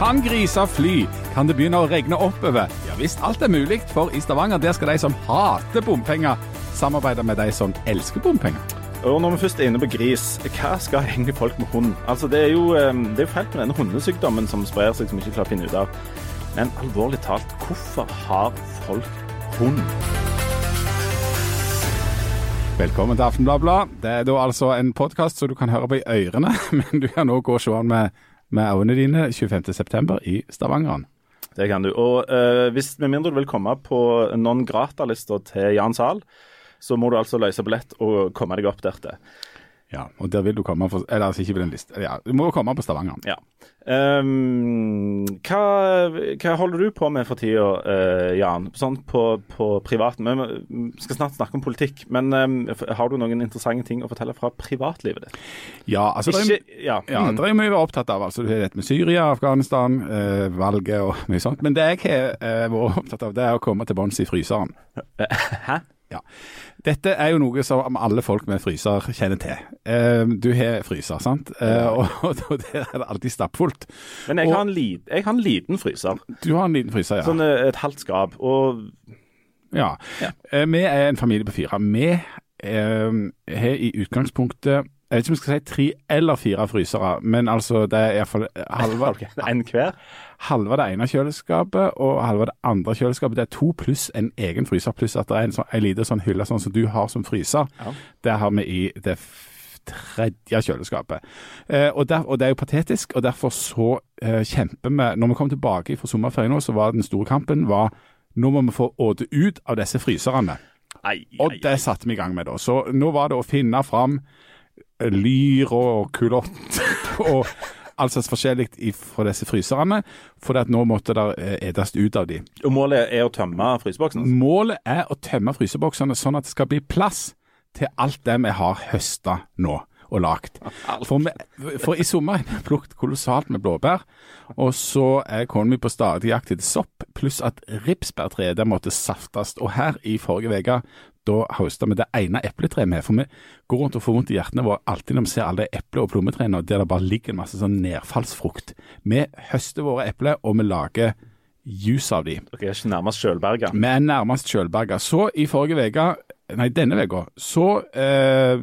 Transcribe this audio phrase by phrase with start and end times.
[0.00, 1.02] Kan griser fly?
[1.34, 2.70] Kan det begynne å regne oppover?
[2.88, 6.40] Ja visst, alt er mulig, for i Stavanger der skal de som hater bompenger,
[6.72, 8.78] samarbeide med de som elsker bompenger.
[9.04, 10.24] Og når vi først er inne på gris,
[10.56, 11.92] hva skal egentlig folk med hund?
[12.08, 15.18] Altså, Det er jo, eh, det er feil med denne hundesykdommen som sprer seg, som
[15.18, 15.88] vi ikke klarer å finne ut av.
[16.56, 18.56] Men alvorlig talt, hvorfor har
[18.88, 19.12] folk
[19.60, 19.84] hund?
[22.80, 24.00] Velkommen til Aftenbladet.
[24.00, 27.08] Det er da altså en podkast som du kan høre på i ørene, men du
[27.12, 28.16] kan nå gå og se den med,
[28.54, 30.20] med øynene dine 25.9.
[30.26, 31.06] i Stavangeren.
[31.56, 31.90] Det kan du.
[31.98, 34.00] Og uh, hvis, med mindre du vil komme på
[34.38, 36.22] non grata-lista til Jan Zahl,
[36.80, 39.18] så må du altså løse billett og komme deg opp dertil.
[39.90, 41.98] Ja, og der vil du komme for, Eller altså ikke på den liste.
[41.98, 43.18] Ja, du må jo komme på Stavanger.
[43.26, 43.34] Ja.
[43.90, 45.62] Um, hva,
[46.38, 48.68] hva holder du på med for tida, uh, Jan?
[48.78, 50.30] Sånn på, på privaten.
[50.68, 54.36] Vi skal snart snakke om politikk, men um, har du noen interessante ting å fortelle
[54.36, 55.38] fra privatlivet ditt?
[55.90, 57.00] Ja, altså det er, Ikke, ja.
[57.10, 57.40] ja, mm.
[57.40, 58.28] det er mye vi er opptatt av.
[58.28, 61.66] altså Du har dette med Syria, Afghanistan, uh, valget og mye sånt.
[61.66, 64.28] Men det jeg har uh, vært opptatt av, det er å komme til bunns i
[64.28, 64.70] fryseren.
[65.66, 65.82] Hæ?
[66.10, 66.18] Ja.
[66.84, 69.60] Dette er jo noe som alle folk med fryser kjenner til.
[69.86, 71.52] Eh, du har fryser, sant?
[71.62, 73.86] Eh, og, der er det alltid stappfullt.
[74.28, 76.18] Men jeg Og- har, en lit, jeg har en liten fryser.
[76.44, 77.26] Du har en liten fryser, ja.
[77.28, 78.34] Sånn eh, et halvt skap.
[78.40, 78.82] Og
[79.72, 79.92] ja.
[80.20, 80.32] Ja.
[80.66, 81.78] Vi er en familie på fire.
[81.78, 82.08] Vi
[82.60, 85.84] har i utgangspunktet jeg vet ikke om jeg skal si tre
[86.16, 89.92] eller fire frysere, men altså det er iallfall halve, ok, en hver.
[90.46, 93.36] halve det ene kjøleskapet og halve det andre kjøleskapet.
[93.36, 96.06] Det er to pluss en egen fryser, pluss at det er en, sånn, en liten
[96.06, 97.66] sånn hylle sånn som du har som fryser.
[97.80, 97.94] Ja.
[98.24, 99.16] Det har vi i det
[99.90, 101.26] tredje kjøleskapet.
[101.68, 105.26] Eh, og, der, og det er jo patetisk, og derfor så eh, kjemper vi Når
[105.26, 107.90] vi kom tilbake fra sommerferien nå, så var den store kampen var
[108.36, 110.56] nå må vi få Åde ut av disse fryserne.
[111.02, 112.58] Ai, Og det satte vi i gang med da.
[112.58, 114.20] Så nå var det å finne fram
[115.08, 116.80] lyr og kulott
[117.32, 117.46] og
[118.00, 120.00] alt slags forskjellig fra disse fryserne,
[120.40, 122.40] for nå måtte det eh, etes ut av de.
[122.64, 124.24] Og målet er å tømme fryseboksene?
[124.40, 127.30] Målet er å tømme fryseboksene sånn at det skal bli plass
[127.76, 130.58] til alt det vi har høsta nå og lagt.
[131.06, 131.22] For,
[131.78, 134.02] for i sommer har vi plukket kolossalt med blåbær,
[134.56, 139.54] og så er kona mi på stadig jakt etter sopp, pluss at ripsbærtreet måtte saftes.
[139.62, 140.80] Og her i forrige uke,
[141.30, 143.26] da høsta vi det ene epletreet med, for vi
[143.70, 146.12] går rundt og får vondt i hjertene våre alltid når vi ser alle eple- og
[146.12, 148.74] plommetrærne der det bare ligger en masse sånn nedfallsfrukt.
[149.08, 151.14] Vi høster våre epler, og vi lager
[151.64, 152.38] juice av de.
[152.50, 153.70] Dere er ikke nærmest sjølberga?
[153.74, 154.98] Vi er nærmest kjølberga.
[155.02, 156.06] Så i forrige uke,
[156.58, 158.60] nei denne uka, så eh,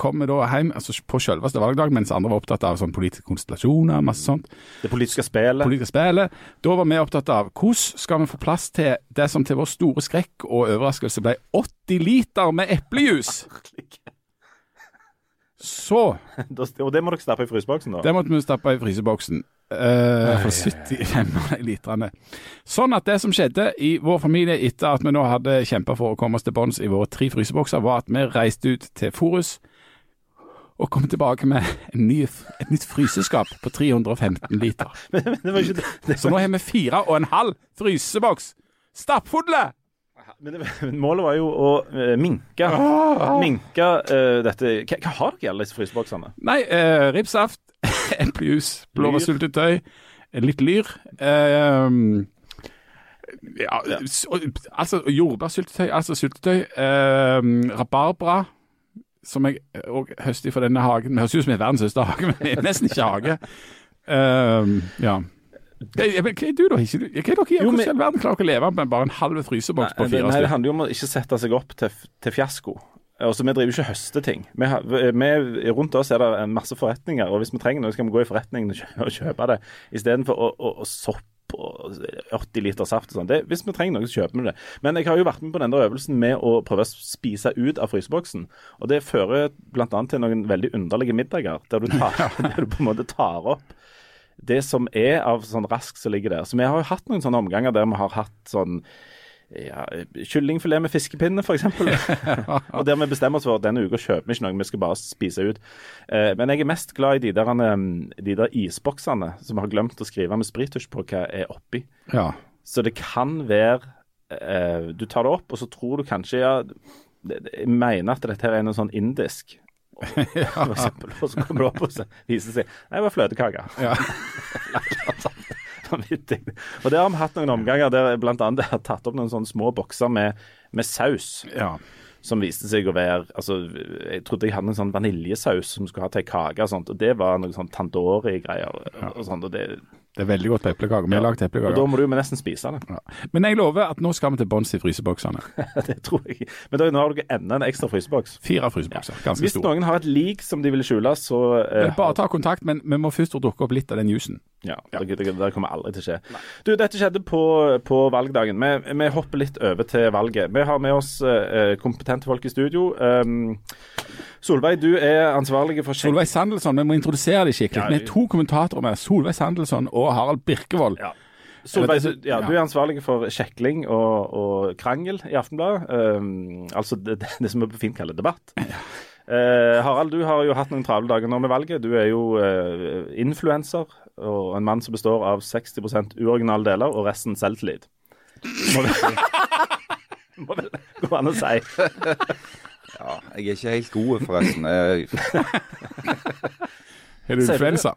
[0.00, 3.26] kom vi da hjem altså på selveste valgdag, mens andre var opptatt av sånn politiske
[3.28, 4.48] konstellasjoner, masse sånt.
[4.82, 5.64] Det politiske spillet?
[5.66, 6.38] Politiske spillet.
[6.64, 9.70] Da var vi opptatt av hvordan skal vi få plass til det som til vår
[9.70, 13.44] store skrekk og overraskelse ble 80 liter med eplejus.
[15.60, 16.16] Så
[16.80, 18.04] Og det må dere stappe i fryseboksen, da?
[18.04, 19.42] det måtte vi stappe i fryseboksen.
[19.70, 22.08] Uh, for 75 av literne.
[22.66, 26.16] Sånn at det som skjedde i vår familie etter at vi nå hadde kjempa for
[26.16, 29.14] å komme oss til bunns i våre tre frysebokser, var at vi reiste ut til
[29.14, 29.60] Forus
[30.80, 34.88] og kom tilbake med en ny, et nytt fryseskap på 315 liter.
[35.12, 38.54] Men, men det var ikke det Så nå har vi fire og en halv fryseboks
[38.96, 39.70] stappfulle!
[40.40, 42.68] Men det, men målet var jo å uh, minke
[43.42, 46.30] Minke uh, dette hva, hva har dere i alle disse fryseboksene?
[46.46, 47.60] Nei, uh, ribsaft,
[48.26, 49.80] eplejus, blåbærsyltetøy,
[50.44, 50.92] litt lyr.
[51.18, 51.98] eh,
[53.60, 53.80] ja,
[54.72, 56.64] altså jordbærsyltetøy, altså syltetøy.
[56.76, 58.44] Uh, rabarbra,
[59.24, 61.12] som jeg òg høster fra denne hagen.
[61.12, 63.36] Det høres ut som er verdens største hage, men det er nesten ikke hage.
[64.10, 64.72] Eh,
[65.04, 65.18] ja.
[65.80, 66.24] Hva er
[66.56, 66.76] du, da?
[66.76, 67.64] Hva er dere gjør?
[67.64, 70.26] Hvordan i all verden klarer dere å leve med bare en halv fryseboks på fire
[70.26, 70.44] stykker?
[70.44, 72.74] det handler jo om å ikke sette seg opp til, til fiasko.
[73.20, 74.46] Altså, Vi driver ikke høsteting.
[74.56, 77.92] Vi har, vi, rundt oss er det en masse forretninger, og hvis vi trenger noe,
[77.92, 78.72] skal vi gå i forretningen
[79.04, 79.60] og kjøpe det,
[79.92, 81.26] istedenfor å, å, å soppe
[81.56, 81.96] og
[82.30, 83.30] 80 liter saft og sånn.
[83.50, 84.54] Hvis vi trenger noe, så kjøper vi det.
[84.86, 87.52] Men jeg har jo vært med på den der øvelsen med å prøve å spise
[87.56, 88.46] ut av fryseboksen.
[88.78, 89.88] Og det fører bl.a.
[89.90, 92.16] til noen veldig underlige middager, der du, tar,
[92.46, 93.76] der du på en måte tar opp
[94.40, 96.46] det som er av sånn rask som ligger der.
[96.48, 98.80] Så vi har jo hatt noen sånne omganger der vi har hatt sånn
[99.50, 101.64] ja, kyllingfilet med fiskepinne, f.eks.
[102.76, 104.82] og der vi bestemmer oss for at denne uka kjøper vi ikke noe, vi skal
[104.84, 105.58] bare spise ut.
[106.06, 109.64] Eh, men jeg er mest glad i de der, um, de der isboksene som vi
[109.64, 111.82] har glemt å skrive med sprittusj på hva er oppi.
[112.14, 112.30] Ja.
[112.62, 113.80] Så det kan være
[114.30, 116.52] eh, Du tar det opp, og så tror du kanskje ja,
[117.26, 119.56] Jeg mener at dette her er noe sånn indisk.
[120.14, 123.16] For eksempel, og så kommer du opp og så viser det seg Nei, det var
[123.18, 123.66] fløtekake.
[123.82, 123.98] Ja.
[125.90, 126.40] Vanvittig.
[126.84, 128.34] Og der har vi hatt noen omganger der bl.a.
[128.36, 130.38] jeg har tatt opp noen sånne små bokser med,
[130.72, 131.40] med saus.
[131.54, 131.76] ja.
[132.20, 136.04] Som viste seg å være altså, Jeg trodde jeg hadde en sånn vaniljesaus som skulle
[136.04, 138.68] ha til kake og sånt, og det var noe sånn Tandori-greier.
[139.14, 139.78] og sånt, og det,
[140.10, 141.06] Det er veldig godt på eplekaker.
[141.06, 142.80] Vi har lagd Og da må du jo nesten spise det.
[142.90, 142.98] Ja.
[143.30, 145.38] Men jeg lover at nå skal vi til bunns i fryseboksene.
[145.86, 146.48] det tror jeg.
[146.72, 148.40] Men da, nå har dere enda en ekstra fryseboks.
[148.42, 149.76] Fire frysebokser, ganske Hvis store.
[149.76, 152.98] noen har et lik som de vil skjule, så eh, Bare ta kontakt, men vi
[152.98, 154.40] må først dukke opp litt av den jusen.
[154.66, 156.18] Ja, Det, det, det kommer aldri til å skje.
[156.66, 157.42] Du, Dette skjedde på,
[157.86, 158.58] på valgdagen.
[158.60, 160.50] Vi, vi hopper litt over til valget.
[160.52, 162.90] Vi har med oss eh, kompetente folk i studio.
[162.98, 163.54] Um,
[164.40, 165.96] Solveig, du er ansvarlig for.
[165.96, 167.82] Solveig Sandelsson, vi må introdusere dem skikkelig.
[167.82, 170.96] Ja, Vi er to kommentatorer med Solveig Sandelsson og Harald Birkevold.
[171.00, 171.12] Ja.
[171.68, 172.46] Solveig, du, ja, ja.
[172.46, 175.90] du er ansvarlig for kjekling og, og krangel i Aftenbladet.
[175.92, 178.54] Um, altså det, det som vi på fint kaller debatt.
[179.28, 181.84] Uh, Harald, du har jo hatt noen travle dager nå med valget.
[181.84, 185.84] Du er jo uh, influenser og en mann som består av 60
[186.16, 187.86] uoriginale deler og resten selvtillit.
[188.72, 189.20] Må vel,
[190.48, 190.72] må vel
[191.04, 191.60] gå an å si.
[193.00, 194.64] Ja, jeg er ikke helt god, forresten.
[197.30, 197.94] Har Er du influensa?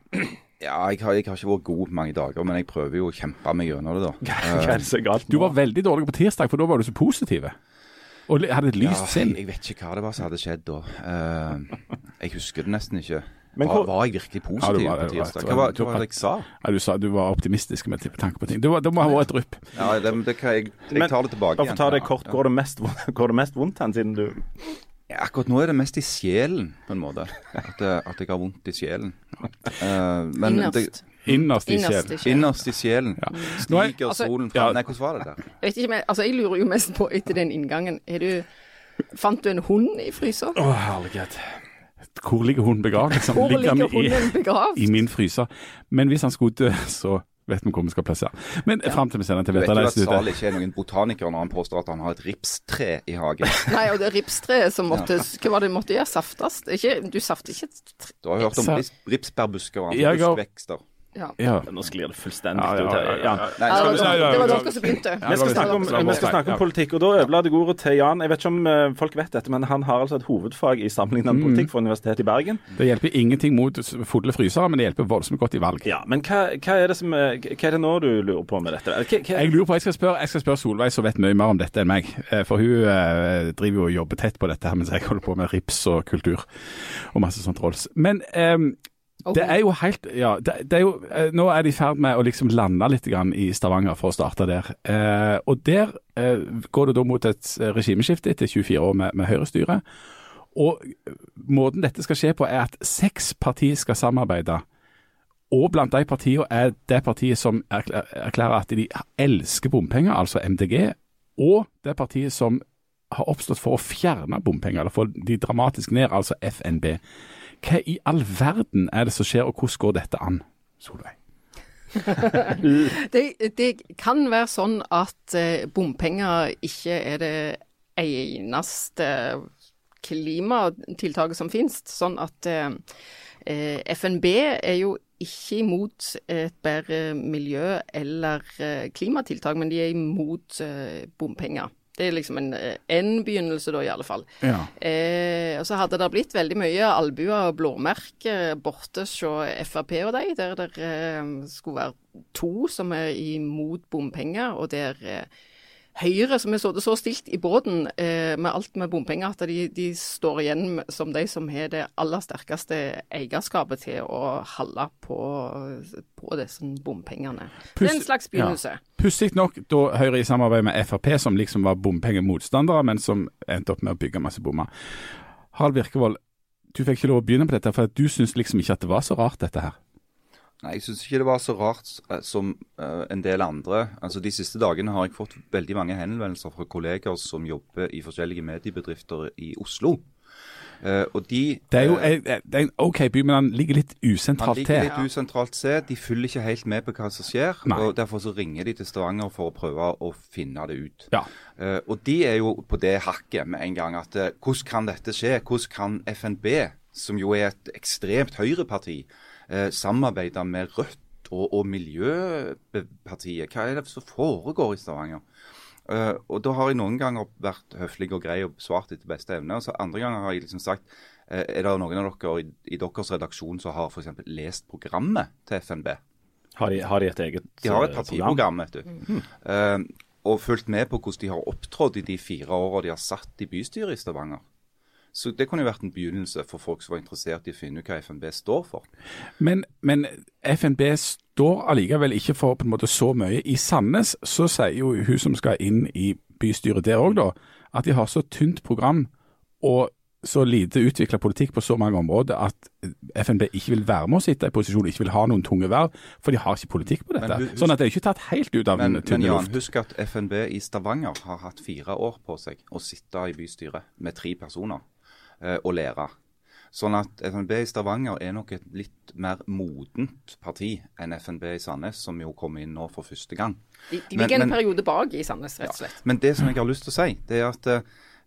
[0.62, 3.14] ja, jeg har, jeg har ikke vært god mange dager, men jeg prøver jo å
[3.16, 4.14] kjempe meg gjennom det, da.
[4.62, 6.88] Hva er det så galt Du var veldig dårlig på tirsdag, for da var du
[6.88, 7.50] så positiv.
[8.32, 9.34] Og hadde et lyst Ja, sinn.
[9.36, 10.78] jeg vet ikke hva det var som hadde skjedd da.
[11.04, 13.20] Uh, jeg husker det nesten ikke.
[13.60, 15.44] Men var, var jeg virkelig positiv ja, var- på tirsdag?
[15.44, 16.32] Hva var- var, hva var det jeg sa?
[16.64, 18.62] Ja, du sa du var optimistisk med tanke på ting.
[18.64, 19.60] Det, var, det må ha vært et drypp.
[19.76, 21.78] Ja, det, det kan jeg, jeg tar det tilbake igjen.
[21.78, 22.80] ta det kort, går det mest,
[23.20, 24.26] går det mest vondt hen siden du
[25.10, 27.26] Ja, akkurat nå er det mest i sjelen, på en måte.
[27.54, 29.14] At, eh, at jeg har vondt i sjelen.
[29.82, 31.04] Uh, men Innerst.
[31.28, 32.20] Innerst i sjelen.
[32.28, 34.62] innerst i sjelen er- stiger Altså- solen Ja.
[34.62, 34.74] fram.
[34.74, 35.36] Nei, hvordan var det der?
[35.62, 38.00] Jeg vet ikke, men altså, jeg lurer jo mest på etter den inngangen.
[38.08, 38.44] Er du,
[39.16, 40.54] fant du en hund i fryser?
[40.58, 41.38] Å, herlighet.
[42.24, 43.14] Hvor ligger hunden begravd?
[43.14, 43.36] Liksom?
[43.36, 44.78] Hvor Ligger ligger hunden begravd?
[44.78, 45.46] i, i min fryser?
[45.90, 48.32] Men hvis han skulle dø, så vet vi hvor vi skal plassere.
[48.70, 49.98] Men fram til vi sender til Du vet jo at.
[49.98, 53.50] Sal ikke er noen botaniker når han påstår at han har et ripstre i hagen.
[53.76, 56.08] Nei, og det ripstreet som måtte Hva var det måtte gjøre?
[56.14, 56.62] Saftes?
[56.72, 58.72] Ikke, du safter ikke et tre Du har hørt om
[59.12, 60.82] ripsbærbusker og andre har- buskvekster.
[61.16, 61.30] Ja.
[61.40, 61.56] Ja.
[61.72, 63.22] Nå sklir det fullstendig ut her.
[63.24, 65.14] ja, det var dere som begynte.
[65.22, 67.98] Vi skal snakke om, vi skal snakke om politikk, og da overlater jeg ordet til
[68.00, 68.22] Jan.
[68.24, 70.90] Jeg vet ikke om eh, folk vet dette, men han har altså et hovedfag i
[70.90, 71.44] sammenlignende Mm.
[71.48, 72.60] politikk fra Universitetet i Bergen.
[72.78, 75.86] Det hjelper ingenting mot fulle frysere, men det hjelper voldsomt godt i valg.
[75.90, 78.60] Ja, Men hva, hva, er det som, eh, hva er det nå du lurer på
[78.62, 78.92] med dette?
[78.92, 81.34] Hva, hva, Jeg lurer på, jeg skal spørre, jeg skal spørre Solveig, som vet mye
[81.34, 82.06] mer om dette enn meg.
[82.32, 85.22] Eh, For hun eh, driver jo og jobber tett på dette, her, mens jeg holder
[85.26, 86.44] på med rips og kultur
[87.14, 87.88] og masse sånt rolls.
[87.96, 88.76] Men ehm,
[89.26, 91.76] Og det er jo helt Ja, det, det er jo, eh, nå er de i
[91.76, 94.74] ferd med å liksom lande litt grann i Stavanger, for å starte der.
[94.84, 99.16] Eh, og der eh, går det da mot et eh, regimeskifte etter 24 år med,
[99.16, 99.80] med Høyre-styre.
[100.60, 101.16] Og eh,
[101.50, 104.60] måten dette skal skje på, er at seks partier skal samarbeide.
[105.54, 108.88] Og blant de partiene er det partiet som erklærer at de
[109.22, 110.94] elsker bompenger, altså MDG,
[111.38, 112.60] og det partiet som
[113.14, 116.96] har oppstått for å fjerne bompenger, eller få de dramatisk ned, altså FNB.
[117.64, 120.42] Hva i all verden er det som skjer, og hvordan går dette an,
[120.84, 121.20] Solveig?
[123.14, 123.22] Det,
[123.54, 123.68] det
[124.02, 127.36] kan være sånn at eh, bompenger ikke er det
[128.02, 129.06] eneste
[130.04, 131.84] klimatiltaket som finnes.
[131.86, 132.74] Sånn at eh,
[133.46, 134.26] eh, FNB
[134.58, 141.06] er jo ikke imot et bedre miljø eller eh, klimatiltak, men de er imot eh,
[141.20, 141.72] bompenger.
[141.94, 144.26] Det er liksom en, eh, en begynnelse da, i alle fall.
[144.42, 144.64] Ja.
[144.82, 149.14] Eh, og så hadde det blitt veldig mye albuer og blåmerker borte hos
[149.70, 154.98] Frp og de, der det eh, skulle være to som er imot bompenger, og der
[155.06, 155.44] eh,
[156.02, 159.68] Høyre, som er så, så stilt i båten eh, med alt med bompenger, at de,
[159.70, 162.80] de står igjen som de som har det aller sterkeste
[163.14, 165.20] eierskapet til å holde på,
[166.18, 167.46] på disse bompengene.
[167.78, 168.74] Det er en slags begynnelse.
[168.74, 168.98] Ja.
[169.04, 173.76] Pussig nok da Høyre i samarbeid med Frp, som liksom var bompengemotstandere, men som endte
[173.76, 174.74] opp med å bygge masse bommer.
[175.60, 176.18] Harald Virkevold,
[176.74, 178.90] du fikk ikke lov å begynne på dette, for du syns liksom ikke at det
[178.90, 179.78] var så rart, dette her.
[180.64, 183.90] Nei, jeg syns ikke det var så rart eh, som eh, en del andre.
[184.02, 188.00] Altså De siste dagene har jeg fått veldig mange henvendelser fra kolleger som jobber i
[188.06, 189.98] forskjellige mediebedrifter i Oslo.
[190.84, 193.94] Uh, og de Det er jo det er en OK by, men den ligger litt
[194.04, 194.68] usentralt til.
[194.68, 195.78] Den ligger litt usentralt til.
[195.88, 197.62] De følger ikke helt med på hva som skjer.
[197.72, 197.78] Nei.
[197.80, 201.08] og Derfor så ringer de til Stavanger for å prøve å finne det ut.
[201.16, 201.24] Ja.
[201.56, 205.16] Uh, og de er jo på det hakket med en gang at hvordan kan dette
[205.16, 205.38] skje?
[205.40, 206.50] Hvordan kan FNB,
[206.92, 209.06] som jo er et ekstremt høyreparti,
[209.54, 213.54] eh, samarbeide med Rødt og, og Miljøpartiet?
[213.54, 215.22] Hva er det som foregår i Stavanger?
[215.92, 219.36] Eh, og da har jeg noen ganger vært høflig og grei og svart etter beste
[219.38, 219.60] evne.
[219.60, 220.88] og så andre ganger har jeg liksom sagt
[221.28, 225.32] eh, er det noen av dere i, i deres redaksjon som har eksempel lest programmet
[225.48, 225.94] til FNB?
[226.54, 229.20] har, de, har de et eget De har et eh, partiprogram, vet du.
[229.50, 229.78] Eh,
[230.30, 233.44] og fulgt med på hvordan de har opptrådt i de fire åra de har satt
[233.44, 234.44] i bystyret i Stavanger.
[235.14, 237.84] Så det kunne jo vært en begynnelse for folk som var interessert i å finne
[237.84, 238.86] ut hva FNB står for.
[239.38, 240.08] Men, men
[240.42, 243.44] FNB står allikevel ikke for på en måte så mye.
[243.46, 247.30] I Sandnes så sier jo hun som skal inn i bystyret der òg, da,
[247.78, 249.06] at de har så tynt program
[249.62, 249.94] og
[250.24, 252.70] så lite utvikla politikk på så mange områder at
[253.26, 255.98] FNB ikke vil være med å sitte i posisjon, ikke vil ha noen tunge verv,
[256.24, 257.40] for de har ikke politikk på dette.
[257.42, 259.50] husk, sånn at det er ikke tatt helt ut av men, den tynne men Jan,
[259.50, 259.58] luft.
[259.60, 263.92] husk at FNB i Stavanger har hatt fire år på seg å sitte i bystyret
[264.00, 264.80] med tre personer
[265.44, 266.08] eh, og lære.
[266.74, 271.60] Sånn at FNB i Stavanger er nok et litt mer modent parti enn FNB i
[271.62, 273.54] Sandnes, som jo kom inn nå for første gang.
[273.92, 276.02] De, de Men- ligger en men- periode bak i Sandnes, rett og slett.
[276.04, 277.82] Men det som jeg har lyst til å si, det er at eh,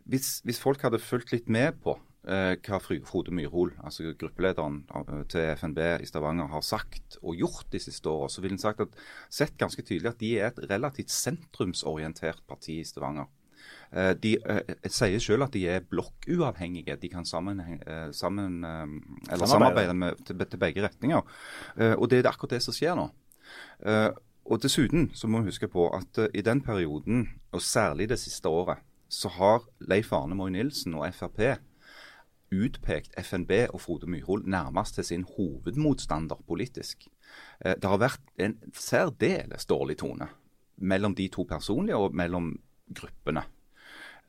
[0.07, 1.97] hvis, hvis folk hadde fulgt litt med på
[2.29, 4.85] eh, hva Frode Myrhol, altså gruppelederen
[5.29, 8.81] til FNB i Stavanger, har sagt og gjort de siste årene, så ville en sagt
[8.87, 8.95] at,
[9.29, 13.27] sett ganske tydelig at de er et relativt sentrumsorientert parti i Stavanger.
[13.93, 16.97] Eh, De eh, sier selv at de er blokkuavhengige.
[17.03, 19.95] De kan sammen, eh, sammen, eller Samarbeide.
[19.95, 21.23] med, til, til begge retninger.
[21.97, 23.09] Og Det er akkurat det som skjer nå.
[24.47, 28.49] Og Dessuten så må vi huske på at i den perioden, og særlig det siste
[28.49, 28.79] året,
[29.09, 31.59] så har Leif Arne Moe Nilsen og Frp
[32.55, 37.09] utpekt FNB og Frode Myrhol nærmest til sin hovedmotstander politisk.
[37.63, 40.29] Det har vært en særdeles dårlig tone
[40.77, 42.53] mellom de to personlige og mellom
[42.95, 43.43] gruppene.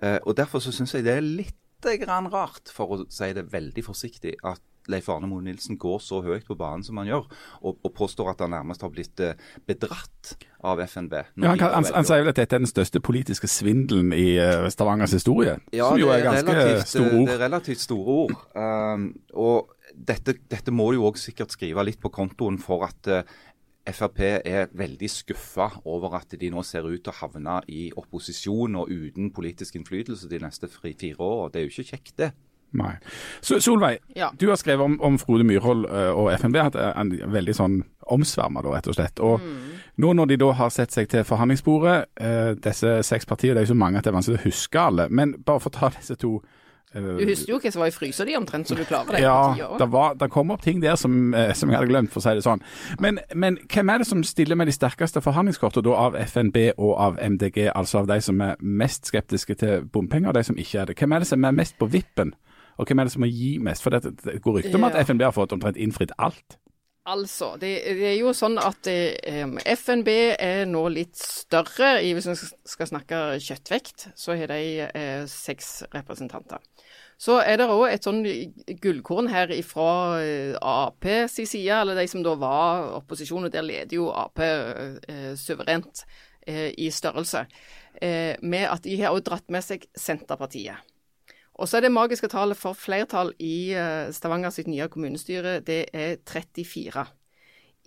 [0.02, 1.56] Eh, og Derfor så syns jeg det er litt
[2.02, 6.22] grann rart, for å si det veldig forsiktig, at Leif Arne Moe Nilsen går så
[6.24, 7.26] høyt på banen som han gjør,
[7.62, 9.36] og, og påstår at han nærmest har blitt eh,
[9.68, 11.14] bedratt av FNB.
[11.44, 14.38] Ja, han, kan, han, han sier vel at dette er den største politiske svindelen i
[14.42, 17.34] eh, Stavangers historie, Ja, som jo det er ganske relativt, store Det ord.
[17.36, 18.38] er relativt store ord.
[18.56, 23.38] Um, og dette, dette må jo òg sikkert skrive litt på kontoen for at eh,
[23.94, 28.76] Frp er veldig skuffa over at de nå ser ut til å havne i opposisjon
[28.76, 31.52] og uten politisk innflytelse de neste fire årene.
[31.54, 32.32] Det er jo ikke kjekt, det.
[32.76, 32.98] Nei.
[33.42, 34.28] Så, Solveig, Ja.
[34.40, 37.78] du har skrevet om, om Frode Myrhold eh, og FNB at er en veldig sånn
[38.12, 39.20] omsverma, rett og slett.
[39.24, 39.40] Og
[40.04, 43.68] nå når de da har sett seg til forhandlingsbordet, eh, disse seks partiene, det er
[43.70, 45.90] jo så mange at det er vanskelig å huske alle, men bare for å ta
[45.96, 46.42] disse to
[46.94, 49.22] Du husker jo hva som var i frysa di omtrent, så du klarer det.
[49.26, 52.22] Ja, det, var, det kom opp ting der som, eh, som jeg hadde glemt, for
[52.22, 52.64] å si det sånn.
[53.04, 56.94] Men, men hvem er det som stiller med de sterkeste forhandlingskortene da av FNB og
[56.96, 60.80] av MDG, altså av de som er mest skeptiske til bompenger, og de som ikke
[60.80, 60.98] er det?
[61.02, 62.32] Hvem er det som er mest på vippen,
[62.78, 63.84] og hvem er det som må gi mest?
[63.84, 66.60] For det, det går rykter om at FNB har fått omtrent innfridd alt.
[67.08, 69.48] Altså, det, det er jo sånn at eh,
[69.80, 70.10] FNB
[70.44, 72.02] er nå litt større.
[72.04, 72.36] Hvis vi
[72.68, 76.60] skal snakke kjøttvekt, så har de eh, seks representanter.
[77.18, 78.20] Så er det òg et sånn
[78.84, 79.88] gullkorn her fra
[80.20, 84.44] eh, Ap sin side, eller de som da var opposisjon, og der leder jo Ap
[84.44, 86.04] eh, suverent
[86.44, 87.48] eh, i størrelse,
[87.98, 90.84] med at de har òg dratt med seg Senterpartiet.
[91.58, 95.88] Og så er det magiske tallet for flertall i eh, Stavanger sitt nye kommunestyre, det
[95.90, 97.06] er 34.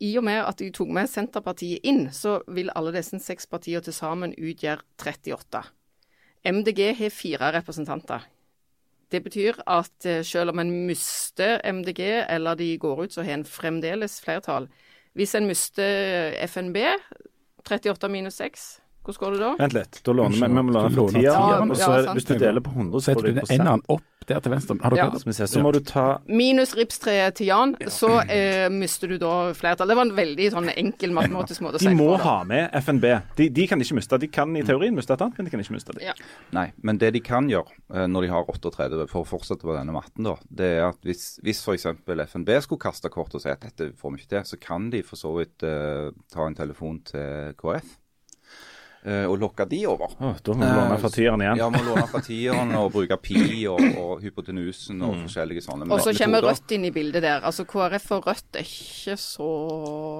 [0.01, 3.85] I og med at de tok med Senterpartiet inn, så vil alle disse seks partiene
[3.85, 5.63] til sammen utgjøre 38.
[6.51, 8.27] MDG har fire representanter.
[9.11, 13.39] Det betyr at eh, selv om en mister MDG, eller de går ut, så har
[13.39, 14.67] en fremdeles flertall.
[15.15, 16.77] Hvis en mister FNB,
[17.67, 19.51] 38 minus 6, hvordan går det da?
[19.59, 20.01] Vent litt.
[20.05, 21.23] Da låner vi, vi må låne tieren.
[21.23, 21.71] tieren.
[21.71, 23.85] og så Ja, er- hvis du deler på 100, Så setter du du prosent.
[23.89, 24.77] opp der til venstre.
[24.83, 25.11] Har dere Ja.
[25.11, 25.49] det?
[25.51, 29.89] Så må du ta Minus ripstreet til Jan, så eh, mister du da flertall.
[29.89, 32.21] Det var en veldig sånn enkel matematisk måte å si De det må De må
[32.23, 33.23] ha med FNB.
[33.37, 34.19] De, de kan ikke miste.
[34.21, 36.03] De kan i teorien miste et annet, men de kan ikke miste det.
[36.03, 36.13] Ja.
[36.53, 39.75] Nei, men det de kan gjøre eh, når de har 38, for å fortsette på
[39.77, 41.87] denne matten, da, det er at hvis, hvis f.eks.
[42.07, 45.03] FNB skulle kaste kort og si at dette får vi ikke til, så kan de
[45.03, 47.97] for så vidt eh, ta en telefon til KrF
[49.03, 50.13] og lokke de over.
[50.21, 51.57] Å, da må du låne fra tieren igjen.
[51.57, 55.97] Ja, må låne fra tieren og bruke pi og, og hypotenusen og forskjellige sånne metoder.
[55.97, 56.45] Og så kommer.
[56.51, 57.41] Rødt inn i bildet der.
[57.49, 59.49] Altså KrF og Rødt er ikke så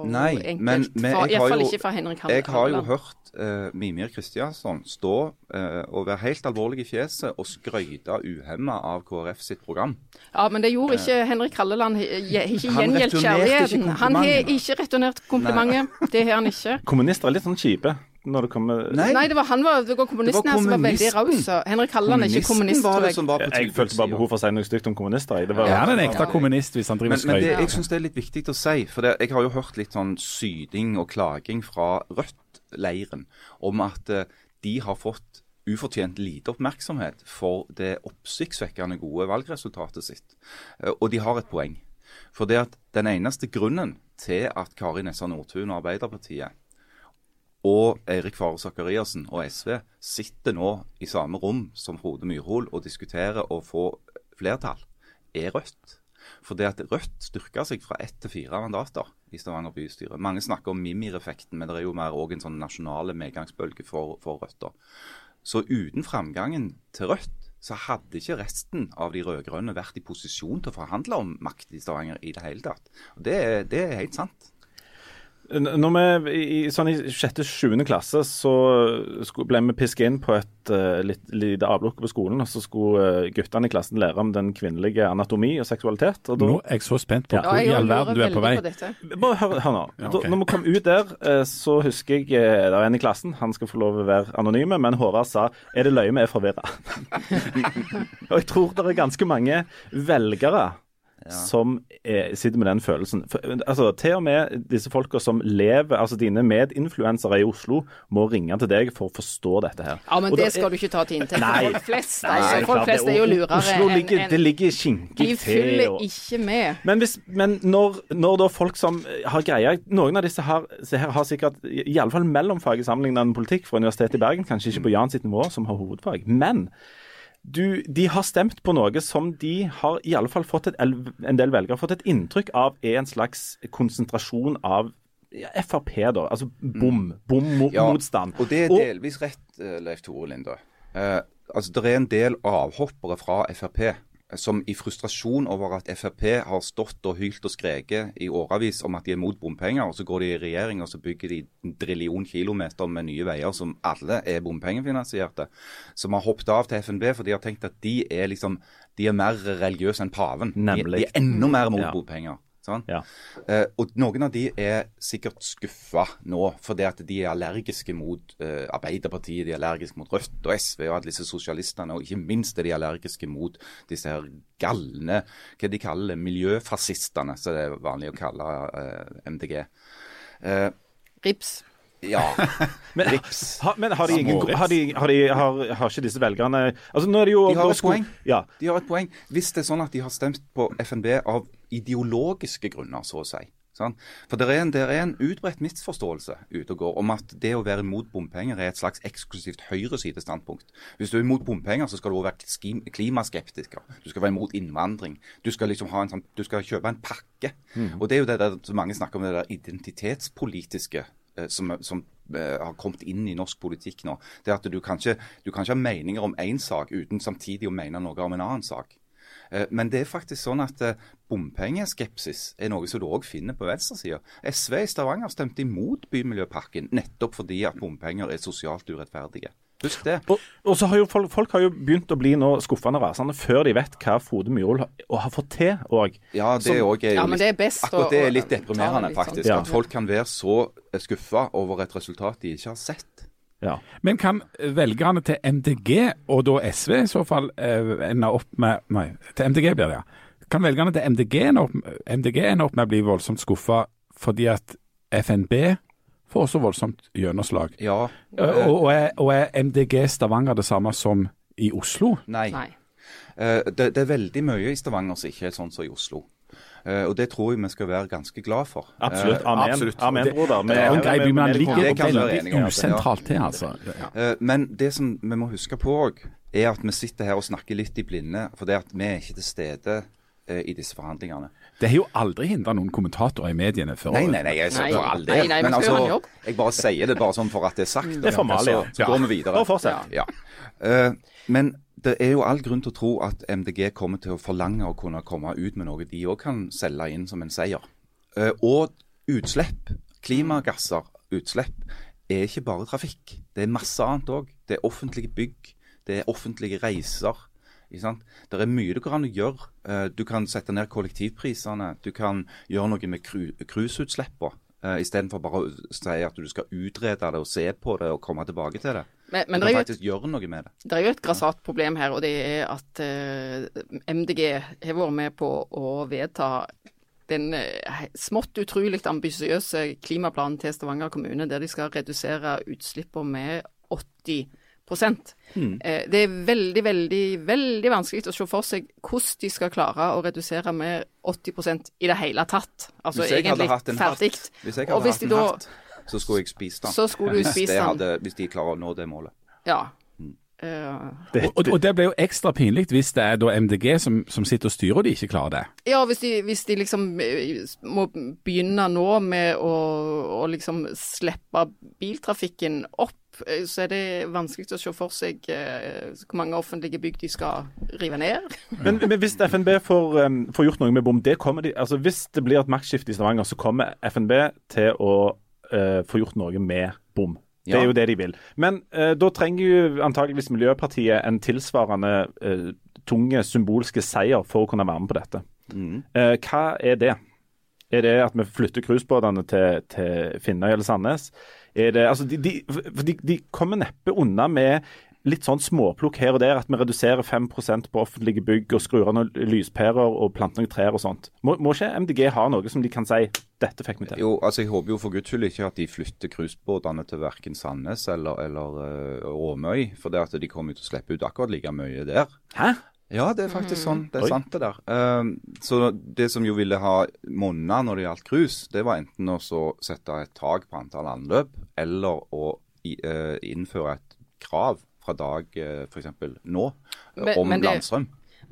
[0.09, 0.61] Nei, enkelt.
[0.65, 2.35] men- men for, jeg har Iallfall jo- ikke fra Henrik Handel.
[2.35, 5.13] Jeg har jo hørt uh, Mimir Kristiansson stå
[5.53, 9.95] uh, og være helt alvorlig i fjeset og skryte uhemma av KrF sitt program.
[10.33, 11.97] Ja, men det gjorde ikke Henrik Halleland.
[12.01, 13.87] Ikke gjengjeldt kjærligheten.
[14.01, 16.11] Han har ikke returnert komplimentet.
[16.11, 16.79] Det har han ikke.
[16.85, 19.07] Kommunister er litt sånn kjipe når det kommer Nei.
[19.13, 21.45] Nei, det var han var, det var kommunisten her som var veldig raus.
[21.65, 23.25] Henrik Halland er ikke kommunist, tror det jeg.
[23.25, 25.37] var Jeg følte bare behov for å si noe stygt om kommunister.
[25.41, 25.47] jeg.
[25.49, 26.11] Det var, Ja, han er en Ja.
[26.11, 28.43] ekte kommunist hvis han driver Men, og men det, jeg syns det er litt viktig
[28.49, 33.25] å si, for det, jeg har jo hørt litt sånn syding og klaging fra Rødt-leiren
[33.61, 34.25] om at eh,
[34.61, 40.35] de har fått ufortjent lite oppmerksomhet for det oppsiktsvekkende gode valgresultatet sitt.
[40.83, 41.77] Eh, Og de har et poeng.
[42.33, 46.51] For det at den eneste grunnen til at Kari Nessa Nordtun og Arbeiderpartiet
[47.67, 52.85] og Eirik Fare Sakariassen og SV sitter nå i samme rom som Frode Myrhol og
[52.87, 53.91] diskuterer å få
[54.39, 54.81] flertall,
[55.37, 55.97] er Rødt.
[56.45, 60.17] For det at Rødt styrker seg fra ett til fire mandater i Stavanger bystyre.
[60.21, 64.17] Mange snakker om Mimir-effekten, men det er jo mer òg en sånn nasjonale medgangsbølge for,
[64.23, 64.71] for Rødt.
[65.45, 70.63] Så uten framgangen til Rødt, så hadde ikke resten av de rød-grønne vært i posisjon
[70.63, 72.89] til å forhandle om makt i Stavanger i det hele tatt.
[73.13, 73.37] Og Det,
[73.69, 74.49] det er helt sant.
[75.51, 75.91] Når
[76.25, 78.51] vi i, i- sånn i sjette-sjuende klasse så
[79.47, 83.01] ble vi pisket inn på et uh, litt, lite avlukke på skolen, og så skulle
[83.25, 86.21] uh, guttene i klassen lære om den kvinnelige anatomi og seksualitet.
[86.31, 88.35] Og da, Nå er jeg så spent på Ja, hvor i all verden du er
[88.35, 88.53] på vei.
[88.61, 89.17] På.
[89.25, 89.83] Bare hør, hør nå.
[89.99, 90.21] Ja, okay.
[90.27, 93.35] Da, når vi kom ut der, uh, så husker jeg det var en i klassen,
[93.41, 96.31] han skal få lov å være anonyme, men Håvard sa er det løye vi er
[96.31, 96.63] forvirra?
[98.29, 100.69] og jeg tror det er ganske mange velgere
[101.29, 103.23] som er, sitter med den følelsen.
[103.29, 108.25] For, altså, til og med disse folka som lever, altså dine medinfluensere i Oslo, må
[108.31, 109.99] ringe til deg for å forstå dette her.
[110.09, 111.51] Ja, men Og det da, skal du ikke ta til inntekt Nei.
[111.65, 112.23] for folk flest.
[112.23, 113.13] Nei, Altså, folk flest det.
[113.13, 115.37] er jo lurere Oslo enn ligger, en, Det ligger De skinkig til.
[115.37, 116.75] følger og- ikke med.
[116.83, 121.11] men, hvis, men når, når da folk som har greia Noen av disse her, her,
[121.11, 124.83] har sikkert i i fall mellomfag i sammenlignende politikk fra Universitetet i Bergen, kanskje ikke
[124.83, 126.27] på Jan sitt nivå, som har hovedfag.
[126.27, 126.69] Men
[127.41, 131.39] du, de har stemt på noe som de har i alle fall fått et, en
[131.39, 134.91] del velgere fått et inntrykk av er en slags konsentrasjon av
[135.31, 136.27] ja, Frp, da.
[136.27, 137.13] Altså bom.
[137.31, 138.35] Bom-motstand.
[138.41, 140.57] Og det er delvis rett, eh, Leif Tore Linde.
[140.93, 141.21] Eh,
[141.55, 143.79] altså, Det er en del avhoppere fra Frp
[144.39, 148.95] som i frustrasjon over at Frp har stått og hylt og skreket i årevis om
[148.95, 151.39] at de er mot bompenger, og så går de i regjering og så bygger de
[151.65, 155.47] en drillion kilometer med nye veier som alle er bompengefinansierte.
[155.95, 158.59] Som har hoppet av til FNB for de har tenkt at de er liksom
[158.97, 160.51] de er mer religiøse enn paven.
[160.55, 161.91] De, de er enda mer mot Ja.
[161.91, 162.37] bompenger.
[162.71, 162.85] Sånn?
[162.89, 163.01] Ja.
[163.45, 168.35] Eh, og noen av de er sikkert skuffa nå, fordi at de er allergiske mot
[168.41, 172.21] eh, Arbeiderpartiet, de er allergiske mot Rødt og SV og alle disse sosialistene, og ikke
[172.21, 173.57] minst er de allergiske mot
[173.91, 174.29] disse her
[174.61, 175.23] galne,
[175.59, 179.59] hva de kaller det, miljøfascistene, som det er vanlig å kalle eh, MDG.
[180.41, 180.69] Eh,
[181.25, 181.59] Rips.
[182.01, 182.23] Ja,
[182.97, 183.07] Men,
[183.61, 187.07] ha, men har de ingen har, de, har, de, har, har ikke disse velgerne Altså
[187.07, 188.05] nå er det jo De har et poeng.
[188.27, 188.43] Ja.
[188.59, 189.07] De har et poeng.
[189.31, 193.27] Hvis det er sånn at de har stemt på FNB av ideologiske grunner, så å
[193.27, 193.45] si.
[193.77, 193.93] Sånn?
[194.27, 197.53] For det er, en, det er en utbredt misforståelse ute og går om at det
[197.55, 200.67] å være imot bompenger er et slags eksklusivt høyresidestandpunkt.
[200.99, 203.85] Hvis du er imot bompenger, så skal du også være klimaskeptiker.
[204.03, 205.15] Du skal være imot innvandring.
[205.45, 207.53] Du skal liksom ha en sånn, du skal kjøpe en pakke.
[208.01, 211.07] Og det er jo det der mange snakker om, det der identitetspolitiske
[211.49, 212.03] som, som
[212.35, 214.17] eh, har kommet inn i norsk politikk nå.
[214.43, 217.19] Det er at du kan ikke, du kan ikke ha meninger om én sak uten
[217.23, 218.97] samtidig å mene noe om en annen sak.
[219.51, 220.99] Eh, Men det er faktisk sånn at eh,
[221.31, 224.21] bompengeskepsis er noe som du òg finner på venstresida.
[224.43, 229.51] SV i Stavanger stemte imot Bymiljøpakken nettopp fordi at bompenger er sosialt urettferdige.
[229.81, 230.19] Husk det.
[230.29, 233.33] Og, og så har jo folk, folk har jo begynt å bli nå skuffende rasende
[233.37, 234.91] før de vet hva Frode Myhrvold har,
[235.23, 236.19] har fått til òg.
[236.37, 239.09] Ja, det òg er jo Ja, men det er best akkurat det er litt deprimerende,
[239.09, 239.23] litt sånn.
[239.25, 239.47] faktisk.
[239.49, 239.65] Sånn.
[239.65, 240.57] At folk kan være så
[241.01, 243.27] skuffa over et resultat de ikke har sett.
[243.61, 243.77] Ja.
[244.01, 245.91] Men kan velgerne til MDG,
[246.33, 249.99] og da SV i så fall, eh, ende opp med Nei, til MDG blir det,
[249.99, 250.03] ja.
[250.51, 251.75] Kan velgerne til MDG ende opp,
[252.09, 253.85] MDG ende opp med å bli voldsomt skuffa
[254.17, 254.75] fordi at
[255.11, 255.77] FNB
[256.31, 257.75] får så voldsomt gjennomslag?
[257.83, 258.07] Ja.
[258.37, 262.15] Og, og, er, og er MDG Stavanger det samme som i Oslo?
[262.31, 262.49] Nei.
[262.55, 262.69] Nei.
[263.35, 266.23] Uh, det, det er veldig mye i Stavanger som ikke er sånn som i Oslo.
[266.81, 268.89] Uh, og det tror jeg vi skal være ganske glad for.
[268.99, 269.43] Absolutt.
[269.45, 269.73] Amen, Amen.
[269.75, 270.01] absolutt.
[270.01, 270.63] Amen, Det- broder.
[270.67, 273.73] Det er en grei by, men ligger det veldig usentralt til, altså.
[273.85, 274.09] Ja.
[274.15, 277.43] Eh, Men det som vi må huske på òg, er at vi sitter her og
[277.43, 278.49] snakker litt i blinde.
[278.55, 280.03] For det at vi er ikke til stede
[280.47, 281.49] eh, i disse forhandlingene.
[281.81, 284.13] Det har jo aldri hindra noen kommentatorer i mediene før.
[284.13, 284.91] Nei, nei, nei, jeg sier Nei.
[284.93, 285.47] for all Nei, del.
[285.49, 287.79] nei, Men man skal gjøre en altså, jeg bare sier det bare sånn for at
[287.79, 288.11] det er sagt.
[288.21, 288.83] Det er formalia.
[288.91, 289.55] Så, så går vi videre.
[289.57, 290.13] Da fortsett.
[290.13, 290.25] Ja.
[290.77, 291.15] Uh,
[291.49, 291.71] men
[292.05, 294.93] det er jo all grunn til å tro at MDG kommer til å forlange å
[294.97, 297.81] kunne komme ut med noe de òg kan selge inn som en seier.
[298.37, 298.93] Uh, og
[299.29, 299.91] utslipp,
[300.25, 301.81] klimagasser, utslipp,
[302.31, 303.39] er ikke bare trafikk.
[303.57, 304.53] Det er masse annet òg.
[304.69, 305.73] Det er offentlige bygg,
[306.07, 307.47] det er offentlige reiser.
[307.91, 309.69] Det er mye an å gjøre.
[309.85, 311.97] Eh, Du kan sette ned kollektivprisene.
[312.01, 314.57] Du kan gjøre noe med cru- cruiseutslippene.
[314.81, 318.21] Uh, Istedenfor bare å si at du skal utrede det og se på det og
[318.25, 319.03] komme tilbake til det.
[319.31, 320.71] Men, Du men kan det er jo et faktisk gjøre noe med det.
[320.89, 324.41] Det er jo et grassat problem her, og det er at uh, MDG
[324.81, 326.65] har vært med på å vedta
[327.29, 333.69] den eh, smått utrolig ambisiøse klimaplanen til Stavanger kommune, der de skal redusere utslippene med
[333.93, 334.49] 80
[334.95, 340.09] eh, Det er veldig, veldig, veldig vanskelig å se for seg hvordan de skal klare
[340.17, 342.89] å redusere med 80% i det hele tatt.
[343.03, 344.31] Altså Hvis jeg hadde egentlig hatt en hatt, ferdig.
[344.63, 345.69] hvis jeg Og hadde hvis hatt en da- hatt,
[346.11, 346.91] så skulle jeg spist den.
[346.91, 347.83] Så skulle du hvis, spist den.
[347.83, 349.31] hadde, hvis de klarer å nå det målet.
[349.65, 349.81] Ja.
[350.63, 354.45] Eh, Og, og det blir jo ekstra pinlig hvis det er da MDG som, som
[354.45, 355.61] sitter og styrer og de ikke klarer det.
[355.89, 358.05] Ja, hvis de, hvis de liksom eh, må
[358.45, 359.71] begynne nå med å,
[360.37, 361.63] å liksom slippe
[361.99, 363.15] biltrafikken opp,
[363.67, 364.01] så er det
[364.33, 367.67] vanskelig å se for seg eh, hvor mange offentlige bygg de skal
[368.01, 368.47] rive ned.
[368.85, 371.97] Men, men hvis FNB får, um, får gjort noe med bom, det kommer de, altså
[372.01, 374.31] hvis det blir et maktskifte i Stavanger, så kommer FNB
[374.73, 375.13] til å
[375.73, 377.37] uh, få gjort noe med bom.
[377.65, 377.87] Det er Ja.
[377.91, 378.31] jo det de vil.
[378.57, 382.71] Men uh, da trenger jo antageligvis Miljøpartiet en tilsvarende uh,
[383.05, 385.43] tunge symbolske seier for å kunne være med på dette.
[385.71, 386.01] Mm.
[386.17, 387.13] Eh, hva er det?
[387.91, 391.29] Er det at vi flytter cruisebåtene til, til Finnøy eller Sandnes?
[391.75, 392.57] Er det, altså de, de,
[393.03, 394.87] de, de kommer neppe unna med
[395.27, 399.11] litt sånn småplukk her og der, at vi reduserer 5 på offentlige bygg og skrur
[399.11, 401.29] av noen lyspærer og planter noen trær og sånt.
[401.45, 403.27] Må, må ikke MDG ha noe som de kan si
[403.61, 404.21] dette fikk vi til?
[404.23, 407.57] Jo, altså Jeg håper jo for guds skyld ikke at de flytter cruisebåtene til verken
[407.57, 408.79] Sandnes eller, eller
[409.27, 409.91] uh, Åmøy.
[410.01, 412.33] For det at de kommer til å slippe ut akkurat like mye der.
[412.57, 412.73] Hæ?
[413.11, 414.05] Ja, det er faktisk sånn.
[414.11, 414.29] Det er Oi.
[414.31, 414.77] sant, det der.
[414.87, 419.27] Um, så det som jo ville ha monna når det gjaldt cruise, det var enten
[419.33, 422.53] å så sette et tak på antall anløp, eller å
[422.87, 426.07] i, eh, innføre et krav fra dag uh, f.eks.
[426.45, 426.73] nå
[427.17, 428.07] Men- om men det- landstrøm.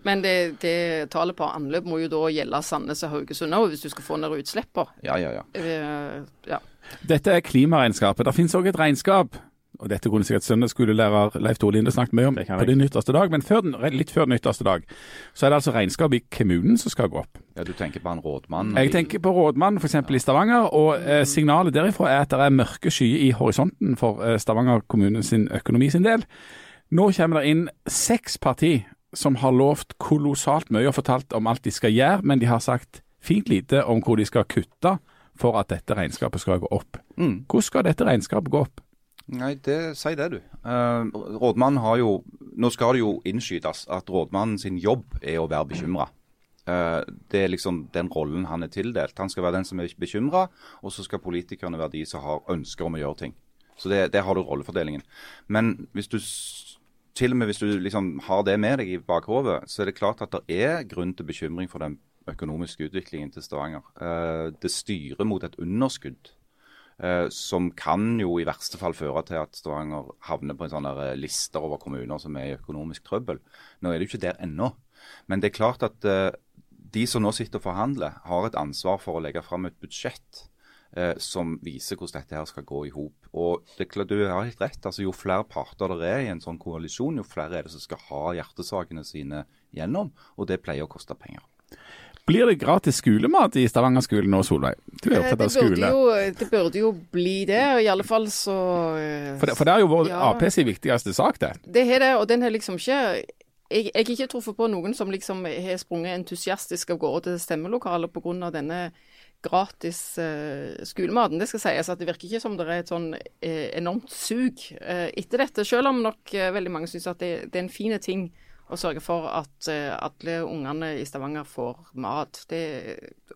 [0.06, 3.82] Men det, det tallet på anløp må jo da gjelde Sandnes og Haugesund òg, hvis
[3.82, 4.88] du skal få ned utslippene.
[5.04, 5.44] Ja, ja, ja.
[5.56, 6.60] Uh, ja.
[7.06, 8.24] Dette er klimaregnskapet.
[8.26, 9.36] Det finnes òg et regnskap.
[9.80, 13.14] Og dette kunne sikkert søndagsskolelærer Leif Tore Linde snakket mye om på den din ytterste
[13.16, 13.32] dag.
[13.32, 14.84] Men før den, litt før den ytterste dag,
[15.34, 17.40] så er det altså regnskap i kommunen som skal gå opp.
[17.56, 17.64] ja.
[17.64, 18.78] Du tenker på han rådmannen?
[18.78, 19.96] Jeg tenker på rådmannen f.eks.
[19.96, 24.24] i Stavanger, og eh, signalet derifra er at det er mørke skyer i horisonten for
[24.24, 26.26] eh, Stavanger kommune sin økonomi sin del.
[26.92, 28.82] Nå kommer det inn seks parti
[29.14, 32.60] som har lovt kolossalt mye og fortalt om alt de skal gjøre, men de har
[32.60, 34.98] sagt fint lite om hvor de skal kutte
[35.40, 37.00] for at dette regnskapet skal gå opp.
[37.18, 37.46] Mm.
[37.48, 38.82] Hvordan skal dette regnskapet gå opp?
[39.30, 40.40] Nei, det, si det, du.
[40.66, 41.10] Uh,
[41.42, 42.14] rådmannen har jo
[42.60, 46.10] Nå skal det jo innskytes at rådmannen sin jobb er å være bekymra.
[47.32, 49.18] det er liksom den rollen han er tildelt.
[49.18, 50.50] Han skal være den som er bekymra,
[50.84, 53.34] og så skal politikerne være de som har ønsker om å gjøre ting.
[53.80, 55.02] Så det, det har du rollefordelingen.
[55.48, 56.20] Men hvis du
[57.20, 59.98] til og med hvis du liksom har det med deg i bakhodet, så er det
[59.98, 61.98] klart at det er grunn til bekymring for den
[62.30, 63.84] økonomiske utviklingen til Stavanger.
[64.00, 66.39] Eh, det styrer mot et underskudd eh,
[67.32, 71.16] som kan jo i verste fall føre til at Stavanger havner på en sånn eh,
[71.16, 73.40] lister over kommuner som er i økonomisk trøbbel.
[73.80, 74.74] Nå er det jo ikke der ennå.
[75.32, 76.34] Men det er klart at eh,
[76.70, 80.44] de som nå sitter og forhandler, har et ansvar for å legge fram et budsjett
[80.98, 83.30] eh, som viser hvordan dette her skal gå i hop.
[83.32, 84.84] Og det du har helt rett.
[84.84, 87.86] altså Jo flere parter det er i en sånn koalisjon, jo flere er det som
[87.86, 90.12] skal ha hjertesakene sine gjennom.
[90.38, 91.46] Og det pleier å koste penger.
[92.30, 94.78] Blir det gratis skolemat i Stavanger-skolen nå, Solveig?
[95.02, 95.90] Du er Eh, opptatt av skole.
[95.90, 96.06] jo,
[96.40, 97.64] det burde jo bli det.
[97.76, 98.56] og I alle fall så
[99.02, 100.22] eh, For det, for det er jo vår Ja.
[100.30, 101.54] Ap sin viktigste sak, det.
[101.66, 103.02] Det har det, og den har liksom ikke
[103.70, 107.40] jeg, jeg har ikke truffet på noen som liksom har sprunget entusiastisk av gårde til
[107.40, 108.50] stemmelokalet pga.
[108.52, 108.92] denne
[109.42, 111.40] gratis eh, skolematen.
[111.40, 114.60] Det skal sies at det virker ikke som det er et sånn eh, enormt sug
[114.82, 115.64] eh, etter dette.
[115.66, 118.32] Selv om nok eh, veldig mange syns at det, det er en fin ting
[118.70, 122.44] å sørge for at eh, alle ungene i Stavanger får mat.
[122.50, 122.64] Det,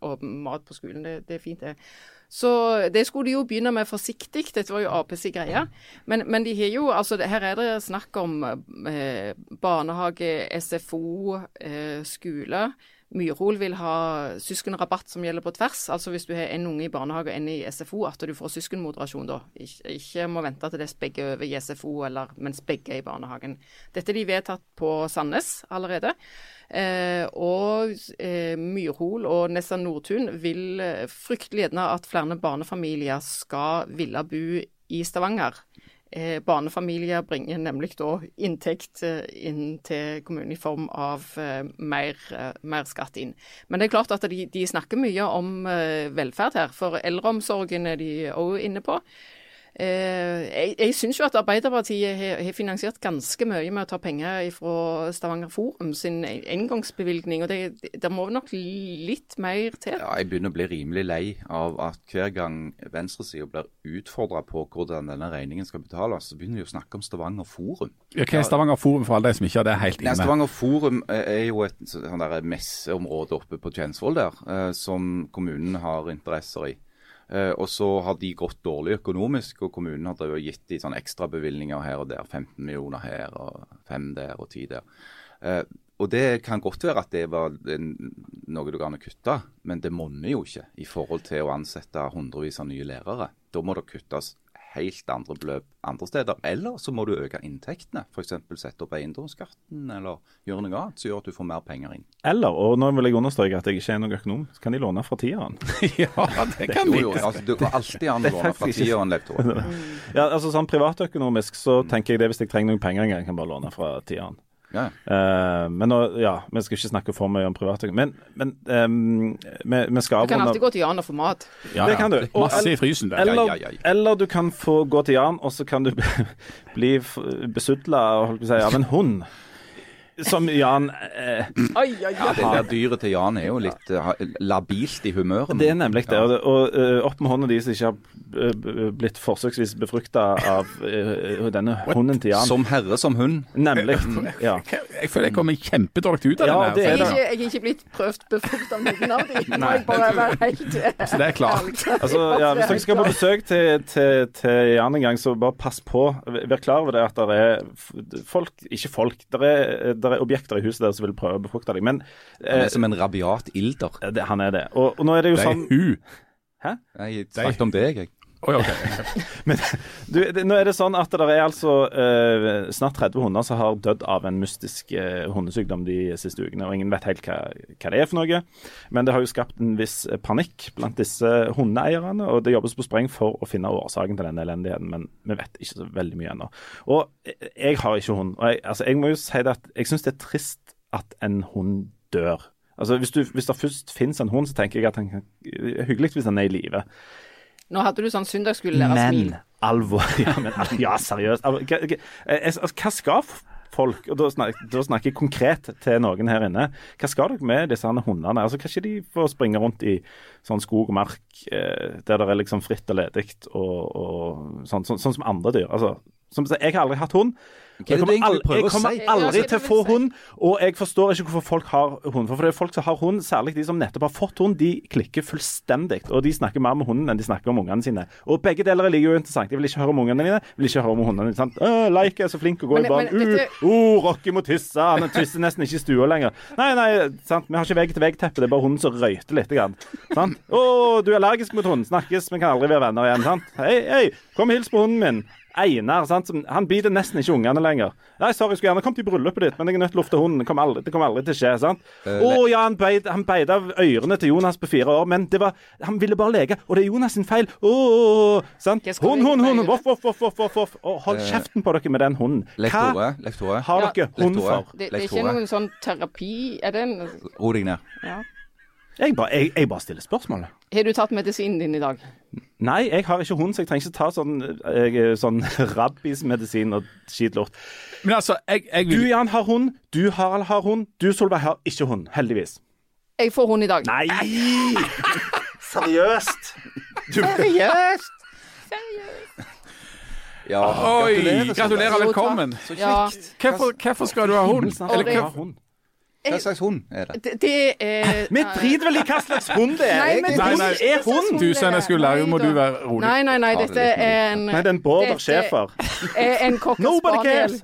[0.02, 1.76] og mat på skolen, det, det er fint, det.
[2.34, 2.50] Så
[2.90, 5.68] det skulle de jo begynne med forsiktig, dette var jo Aps greie.
[6.10, 8.40] Men, men de har jo, altså her er det snakk om
[8.90, 12.72] eh, barnehage, SFO, eh, skole.
[13.14, 13.96] Myrhol vil ha
[14.42, 15.86] søskenrabatt som gjelder på tvers.
[15.94, 18.56] Altså hvis du har en unge i barnehage og en i SFO, at du får
[18.56, 19.40] søskenmoderasjon da.
[19.54, 23.06] Ikke, ikke må vente til det begge over i SFO, eller, mens begge er i
[23.06, 23.58] barnehagen.
[23.94, 26.16] Dette er de vedtatt på Sandnes allerede.
[26.74, 33.92] Eh, og eh, Myrhol og Nessa Nordtun vil eh, fryktelig gjerne at flere barnefamilier skal
[33.94, 34.46] ville bo
[34.94, 35.60] i Stavanger.
[36.14, 42.20] Eh, barnefamilier bringer nemlig da inntekt eh, inn til kommunen i form av eh, mer,
[42.30, 43.32] eh, mer skatt inn.
[43.66, 45.66] Men det er klart at de, de snakker mye om
[46.14, 49.00] velferd her, for eldreomsorgen er de òg inne på.
[49.74, 53.98] Eh, jeg jeg syns jo at Arbeiderpartiet har, har finansiert ganske mye med å ta
[54.02, 59.98] penger fra Stavanger Forum sin engangsbevilgning, og det, det må nok litt mer til.
[59.98, 62.60] Ja, jeg begynner å bli rimelig lei av at hver gang
[62.94, 67.06] venstresida blir utfordra på hvordan denne regningen skal betales, så begynner de å snakke om
[67.06, 67.94] Stavanger Forum.
[68.14, 70.22] Ja, Hva er Stavanger Forum for alle de som ikke har det helt Nei, inne?
[70.22, 75.80] Stavanger Forum er er jo et sånn messeområde oppe på Tjensvoll der, eh, som kommunen
[75.82, 76.76] har interesser i.
[77.30, 80.98] Eh, og så har de gått dårlig økonomisk, og kommunen har og gitt de sånn
[80.98, 82.26] ekstrabevilgninger her og der.
[82.28, 84.86] 15 millioner her og 5 der og 10 der.
[85.44, 85.64] Eh,
[86.02, 89.38] og det kan godt være at det var noe du kan kutte,
[89.70, 93.30] men det monner jo ikke i forhold til å ansette hundrevis av nye lærere.
[93.54, 94.34] Da må det kuttes
[94.74, 96.40] helt andre beløp andre steder.
[96.48, 98.06] Eller så må du øke inntektene.
[98.14, 98.34] F.eks.
[98.60, 102.06] sette opp eiendomsskatten, eller gjøre noe annet som gjør at du får mer penger inn.
[102.28, 104.82] Eller, og nå vil jeg understreke at jeg ikke er noen økonom, så kan de
[104.84, 105.60] låne fra tieren.
[106.04, 109.28] ja, det kan Jo, jo, altså, du går alltid an å låne fra tieren, Leif
[109.28, 109.68] Tore.
[110.14, 113.28] Ja, altså sånn Privatøkonomisk så tenker jeg det hvis jeg trenger noen penger en gang,
[113.28, 114.40] kan jeg bare låne fra tieren.
[114.74, 114.88] Ja.
[115.06, 118.08] Uh, men nå, ja, vi skal ikke snakke for mye om privatøkonomi.
[118.10, 119.36] Men, men um,
[119.70, 121.46] vi, vi skal Du kan alltid gå til Jan og få mat.
[121.76, 122.20] Ja, Det kan du.
[122.34, 123.22] Og- Masse i frysen der.
[123.22, 125.92] Eller, eller du kan få gå til Jan, og så kan du
[126.78, 126.96] bli
[127.54, 128.04] besudla
[128.42, 129.24] si, av en hund.
[130.22, 134.10] Som Jan eh, ai, ai, Ja, det der dyret til Jan er jo litt eh,
[134.46, 135.56] labilt i humøret.
[135.58, 136.20] Det er nemlig det.
[136.20, 136.26] Ja.
[136.28, 140.70] Og, og eh, opp med hånda de som ikke har eh, blitt forsøksvis befrukta av
[140.86, 142.46] eh, denne hunden til Jan.
[142.46, 143.44] Som herre som hund.
[143.58, 143.98] Nemlig.
[144.44, 144.58] Ja.
[144.68, 146.94] Jeg føler jeg kommer kjempedårlig ut av Ja, den det her.
[146.94, 149.50] er Jeg er ikke, jeg er ikke blitt prøvd befrukt av noen av dem.
[149.64, 150.78] Må jeg bare være helt
[151.10, 151.84] Så det er klart.
[152.04, 155.56] Altså, ja, Hvis dere skal på besøk til, til, til Jan en gang, så bare
[155.58, 156.06] pass på.
[156.28, 159.24] Vær klar over det at det er f- folk Ikke folk.
[159.34, 161.86] Det er, der er objekter i huset der som vil prøve å befrukte deg.
[161.86, 162.02] Men
[162.42, 164.00] Han eh, er som en rabiat ilder.
[164.14, 164.66] det, han er det.
[164.74, 166.20] Og, og nå er det jo Det er sånn hun.
[166.64, 168.12] Jeg snakket om deg, jeg.
[168.44, 168.60] Oi,
[169.48, 169.60] Men
[170.12, 173.60] du, det, Nå er det sånn at det er altså uh, snart 30 hunder som
[173.60, 176.68] har dødd av en mystisk uh, hundesykdom de siste ukene.
[176.68, 178.42] og Ingen vet helt hva, hva det er for noe.
[178.92, 182.28] Men det har jo skapt en viss panikk blant disse hundeeierne.
[182.28, 185.60] Og det jobbes på spreng for å finne årsaken til denne elendigheten, men vi vet
[185.60, 186.52] ikke så veldig mye ennå.
[186.92, 188.36] Og eh, jeg har ikke hund.
[188.40, 191.16] og jeg, altså, jeg må jo si det at jeg syns det er trist at
[191.24, 192.50] en hund dør.
[192.78, 195.28] Altså, hvis, du, hvis det først finnes en hund, så tenker jeg at han kan,
[195.88, 196.84] hyggelig hvis han er i live.
[197.74, 199.34] Nå hadde du sånn søndagsskolelærer smil.
[199.34, 201.46] Men alvor Ja, men, ja seriøst.
[201.46, 203.34] Hva, hva, eh, altså, hva skal
[203.74, 206.68] folk og da snakker, da snakker jeg konkret til noen her inne.
[207.02, 208.44] Hva skal dere med disse hundene?
[208.44, 209.98] Altså, Kanskje de får springe rundt i
[210.46, 214.86] sånn skog og mark eh, der det er liksom fritt og ledig, og, og sånn,
[214.88, 215.70] sånn, sånn som andre dyr.
[215.74, 215.96] Altså,
[216.34, 217.36] som jeg har aldri hatt hund.
[217.80, 219.64] Hva er det Jeg du egentlig kommer, al- prøver jeg kommer aldri det til å
[219.66, 222.28] få hund, og jeg forstår ikke hvorfor folk har hund.
[222.30, 224.82] For det er folk som har hund, særlig de som nettopp har fått hund, de
[224.94, 226.02] klikker fullstendig.
[226.12, 228.06] Og de snakker mer med hunden enn de snakker om ungene sine.
[228.28, 229.50] Og begge deler er like uinteressant.
[229.52, 231.36] Jeg vil ikke høre om ungene dine, jeg vil ikke høre om hundene dine.
[231.36, 231.58] sant?
[231.62, 233.10] Øh, Leik er så flink å gå Men- i barn.
[233.12, 234.78] men Uh, uh, Rocky må tisse.
[234.80, 236.32] Han tisser nesten ikke i stua lenger.
[236.58, 237.46] Nei, nei, sant?
[237.50, 238.36] vi har ikke vegg-til-vegg-teppe.
[238.36, 239.50] Det er bare hunden som røyter litt.
[239.54, 239.76] Grann.
[240.14, 240.38] Sant?
[240.52, 241.86] Å, du er allergisk mot hund.
[241.88, 243.24] Snakkes, vi kan aldri være venner igjen.
[243.24, 243.44] sant?
[243.58, 244.04] Hei, hei,
[244.36, 245.24] kom og hils på hunden min.
[245.56, 246.32] Einar, sant?
[246.50, 247.94] han biter nesten ikke ungene lenger.
[248.22, 250.04] Nei, sorry, jeg skulle gjerne kommet i bryllupet ditt, men jeg er nødt til å
[250.04, 250.42] lufte hunden.
[250.44, 251.54] Det kommer aldri, kom aldri til å skje.
[251.64, 251.82] sant?
[252.06, 255.42] Å ja, han beit, han beit av ørene til Jonas på fire år, men det
[255.44, 257.50] var, han ville bare leke, og det er Jonas sin feil.
[257.62, 261.74] Å, oh, oh, skal Hund, hund, hund, voff, voff, voff, voff, voff, Hold kjeften på
[261.76, 262.44] dere med den hunden.
[262.58, 263.92] Hva lektore, har Ja.
[263.96, 264.66] dere hund for?
[264.78, 266.96] Det, det er ikke noen sånn terapi Er det en
[267.40, 267.80] Ro deg ned.
[268.04, 268.22] ja.
[269.00, 270.44] Jeg bare, jeg, jeg bare stiller spørsmål.
[270.74, 271.98] Har du tatt medisinen din i dag?
[272.60, 275.40] Nei, jeg har ikke hund, så jeg trenger ikke ta sånn, jeg, sånn
[275.78, 277.50] rabbismedisin og skitlort.
[278.04, 281.58] Men altså, jeg, jeg Du Jan har hund, du Harald har hund, du Solveig har
[281.66, 282.08] ikke hund.
[282.14, 282.60] Heldigvis.
[283.20, 283.86] Jeg får hund i dag.
[283.90, 284.08] Nei!
[285.74, 286.54] Seriøst?
[287.14, 288.12] Seriøst?
[290.50, 291.54] Ja, Oi, gratulerer.
[291.56, 292.54] gratulerer, velkommen.
[292.68, 293.08] Så Ja.
[293.10, 293.34] kjekt.
[293.42, 294.74] Hvorfor, hvorfor skal du ha hund?
[294.92, 295.54] Eller hva- hund.
[296.24, 297.18] Hva slags hund er det?
[297.24, 299.98] Det, det er Vi driter vel i hva slags hund det er.
[300.00, 300.70] Nei, men Nei, nei.
[300.88, 301.40] er hund.
[301.42, 303.02] Du søndagsskolelærer, må du være rolig.
[303.04, 303.56] Nei, nei, nei.
[303.60, 305.74] Dette er en Nei, det er en border schæfer.
[306.16, 307.60] er en cocker Nobody spaniel.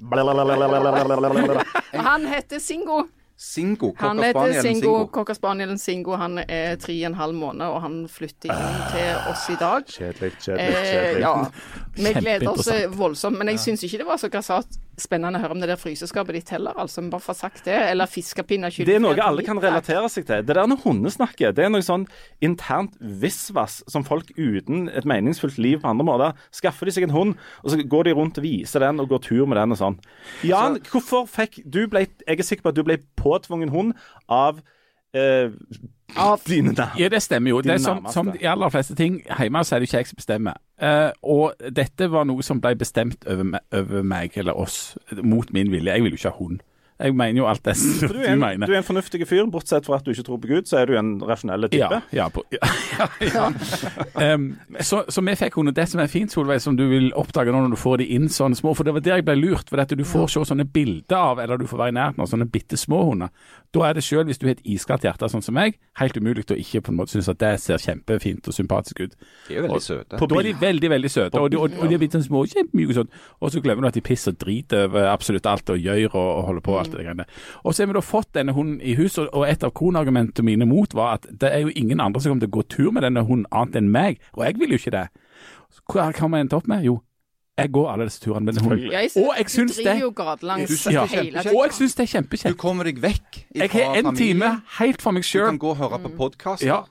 [0.83, 1.59] cares.
[1.93, 3.03] Han heter Singo.
[3.39, 3.93] Singo.
[3.99, 5.05] Han heter Singo.
[5.07, 6.15] Cocker spanielen Singo.
[6.19, 9.85] Han er tre og en halv måned, og han flytter inn til oss i dag.
[9.87, 11.21] Kjedelig, kjedelig, Eh, kjedelig.
[11.23, 11.45] ja.
[11.95, 12.69] Vi gleder oss
[12.99, 13.37] voldsomt.
[13.39, 14.67] Men jeg syns ikke det var så grassat
[15.01, 17.03] spennende å høre om det der fryseskapet ditt heller, altså.
[17.03, 17.77] Vi bare får sagt det.
[17.89, 18.73] Eller fiskepinner.
[18.73, 20.43] Det er noe alle kan relatere seg til.
[20.45, 22.07] Det der når hundesnakket, det er noe sånn
[22.45, 27.15] internt visvas som folk uten et meningsfullt liv på andre måter Skaffer de seg en
[27.15, 29.79] hund, og så går de rundt og viser den og går tur med den og
[29.79, 29.99] sånn.
[30.47, 33.95] Jan, hvorfor fikk du ble, Jeg er sikker på at du ble påtvungen hund
[34.27, 34.61] av
[35.13, 35.51] eh,
[36.47, 37.61] dine Ja, det stemmer jo.
[37.61, 40.21] Det er som, som de aller fleste ting hjemme, så er det ikke jeg som
[40.21, 40.53] bestemmer.
[40.81, 45.71] Eh, og dette var noe som ble bestemt over, over meg eller oss, mot min
[45.71, 45.93] vilje.
[45.93, 46.59] Jeg vil jo ikke ha hund.
[46.99, 48.67] Jeg mener jo alt det Du du, er, mener.
[48.67, 50.89] du er en fornuftig fyr, bortsett fra at du ikke tror på Gud, så er
[50.89, 51.79] du en rasjonell type.
[51.79, 52.59] Ja, ja, på, ja,
[52.91, 54.33] ja, ja.
[54.35, 54.49] Um,
[54.83, 55.71] så, så vi fikk henne.
[55.75, 58.27] Det som er fint, Solveig, som du vil oppdage nå når du får de inn
[58.33, 59.71] sånne små For det var der jeg ble lurt.
[59.71, 62.49] For du får se sånne bilder av, eller du får være i nærheten av sånne
[62.51, 63.31] bitte små hunder.
[63.75, 66.47] Da er det sjøl, hvis du har et iskaldt hjerte sånn som meg, helt umulig
[66.49, 69.13] å ikke på en måte synes at det ser kjempefint og sympatisk ut.
[69.45, 70.17] De er jo veldig søte.
[70.19, 72.41] Da er de veldig, veldig søte, og de, og, og de er blitt sånn små,
[72.49, 73.11] kjempemyke sånn.
[73.39, 76.47] Og så glemmer du at de pisser drit over absolutt alt og gjør og, og
[76.49, 76.79] holder på.
[76.89, 76.97] Alt.
[76.97, 77.25] det greiene.
[77.63, 80.65] Og så har vi da fått denne hunden i hus, og- et av kronargumentene mine
[80.65, 83.03] mot var at det er jo ingen andre som kommer til å gå tur med
[83.03, 85.09] denne hunden annet enn meg, og jeg vil jo ikke det.
[85.71, 86.83] Så Hva kan vi endt opp med?
[86.83, 87.01] Jo,
[87.57, 88.91] jeg går alle disse turene med denne hunden.
[88.91, 89.85] Ja, Og jeg syns det-
[90.93, 91.01] Ja.
[91.51, 95.11] Og jeg syns det er Du kommer deg vekk Jeg har en time helt for
[95.11, 96.83] meg Du kan gå og høre på podkast, Ja.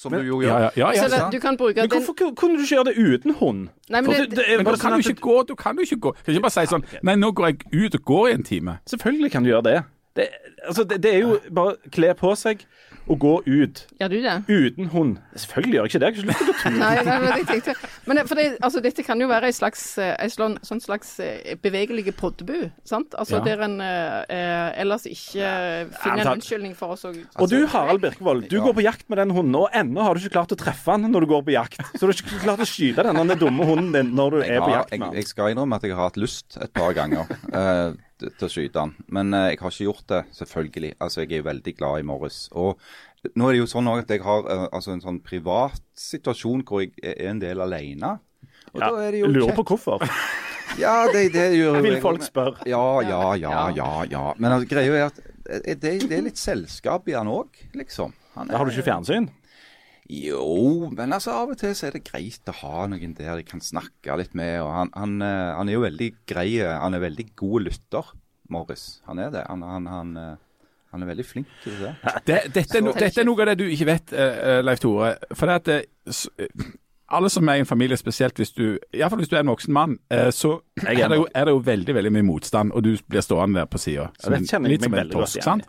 [0.00, 0.48] Som du jo gjør.
[0.64, 1.04] ja, ja, ja.
[1.04, 2.34] Så det, du kan bruke Men hvorfor den...
[2.40, 3.68] kunne du ikke gjøre det uten hund?
[3.90, 5.36] Nei, men det- det- det Men bare da kan sånn du ikke gå.
[5.48, 6.12] Du kan jo ikke gå.
[6.24, 8.78] Kan ikke bare si sånn Nei, nå går jeg ut og går i en time.
[8.88, 9.82] Selvfølgelig kan du gjøre det.
[10.16, 10.28] Det,
[10.66, 12.64] altså, det, det er jo bare kle på seg
[13.08, 14.34] og gå ut Gjør du det?
[14.48, 15.16] uten hund.
[15.34, 16.06] Selvfølgelig gjør jeg ikke det.
[16.06, 16.76] Jeg har ikke lyst til å gå tur.
[16.80, 17.74] Nei, nei, men jeg tenkte
[18.06, 20.82] Men det, for det, altså, dette kan jo være ei slags, eh, ei slån, sånn
[20.84, 23.14] slags eh, bevegelig poddebu, sant?
[23.18, 23.44] Altså Ja.
[23.46, 25.86] der en eh, eh, ellers ikke ja.
[26.02, 28.64] finner en unnskyldning for oss å Og du Harald Birkevold, du Ja.
[28.68, 31.10] går på jakt med den hunden, og ennå har du ikke klart å treffe den
[31.12, 31.80] når du går på jakt.
[31.96, 34.56] Så du har ikke klart å skyte den, den dumme hunden din når du Jeg,
[34.56, 35.18] er på har, jakt med den.
[35.22, 38.76] jeg skal innrømme at jeg har hatt lyst et par ganger eh, til å skyte
[38.82, 38.92] den.
[39.08, 40.92] Men eh, jeg har ikke gjort det, selvfølgelig.
[41.00, 42.40] Altså, Jeg er jo veldig glad i Morris.
[42.52, 42.78] Og
[43.34, 46.84] nå er det jo sånn at jeg har eh, altså en sånn privat situasjon hvor
[46.84, 48.18] jeg er en del alene.
[48.72, 49.58] Og Ja, da er det jo lurer kjekt.
[49.62, 50.06] på hvorfor.
[50.78, 52.62] Ja, det, det gjør jo Vil folk spørre.
[52.70, 53.88] Ja, ja, ja, ja.
[54.06, 54.20] ja.
[54.38, 55.16] Men altså, greia er at
[55.50, 58.14] eh, det, det er litt selskap i han òg, liksom.
[58.36, 59.26] Han Da har du ikke fjernsyn?
[60.10, 63.44] Jo, men altså av og til så er det greit å ha noen der de
[63.46, 64.56] kan snakke litt med.
[64.64, 66.48] og Han, han, eh, han er jo veldig grei.
[66.58, 68.10] eh, Han er veldig god lytter,
[68.50, 68.88] Morris.
[69.06, 69.44] Han er det.
[69.46, 71.94] Han, han, han, eh, han er veldig flink til det.
[72.26, 74.14] Det, dette, er no, dette er noe av det du ikke vet,
[74.66, 75.12] Leif Tore.
[75.38, 76.16] For det at
[77.10, 79.44] alle som er i en familie, spesielt hvis du i hvert fall hvis du er
[79.44, 79.96] en voksen mann,
[80.34, 83.22] så er er det, jo, er det jo veldig veldig mye motstand, og du blir
[83.22, 84.08] stående der på sida.
[84.34, 85.42] Litt som en tosk, torsk.
[85.46, 85.66] sant?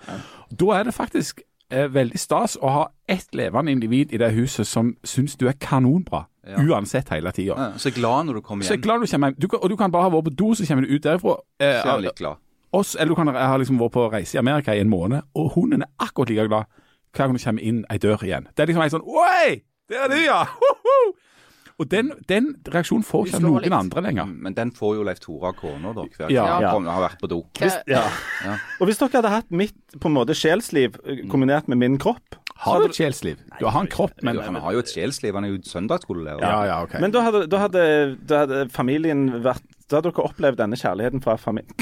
[0.49, 4.67] Da er det faktisk eh, veldig stas å ha ett levende individ i det huset
[4.67, 6.25] som syns du er kanonbra.
[6.47, 6.57] Ja.
[6.57, 7.53] Uansett hele tida.
[7.57, 9.35] Ja, Så glad når du kommer Så jeg er glad du kommer hjem.
[9.41, 11.35] Du kan, og du kan bare ha vært på do, så kommer du ut derfra.
[11.59, 12.35] Eh, Så er litt glad.
[12.73, 15.51] oss, eller du kan ha liksom vært på reise i Amerika i en måned, og
[15.55, 16.65] hunden er akkurat like glad
[17.13, 18.47] hver gang du kommer inn ei dør igjen.
[18.55, 19.61] Det er liksom en sånn Oi!
[19.89, 20.45] Der er du, ja!
[20.45, 21.13] Hoho!
[21.81, 23.73] Og den, den reaksjonen får ikke noen litt.
[23.73, 24.27] andre lenger.
[24.29, 26.43] Mm, Men den får jo Leif Tore av kona da, hver Ja.
[26.45, 26.71] gang Ja.
[26.75, 27.39] han har vært på do.
[27.57, 28.03] Hvis, ja.
[28.45, 28.57] Ja.
[28.79, 32.37] Og hvis dere hadde hatt mitt på en måte sjelsliv eh, kombinert med min kropp
[32.61, 33.37] Har du et sjelsliv?
[33.59, 35.33] Du har en kropp, men Men han har jo et sjelsliv.
[35.33, 36.41] Han er jo søndagsskolelærer.
[36.45, 37.01] Ja, ja, okay.
[37.01, 41.21] Men da hadde, da, hadde, da hadde familien vært Da hadde dere opplevd denne kjærligheten
[41.25, 41.73] fra familien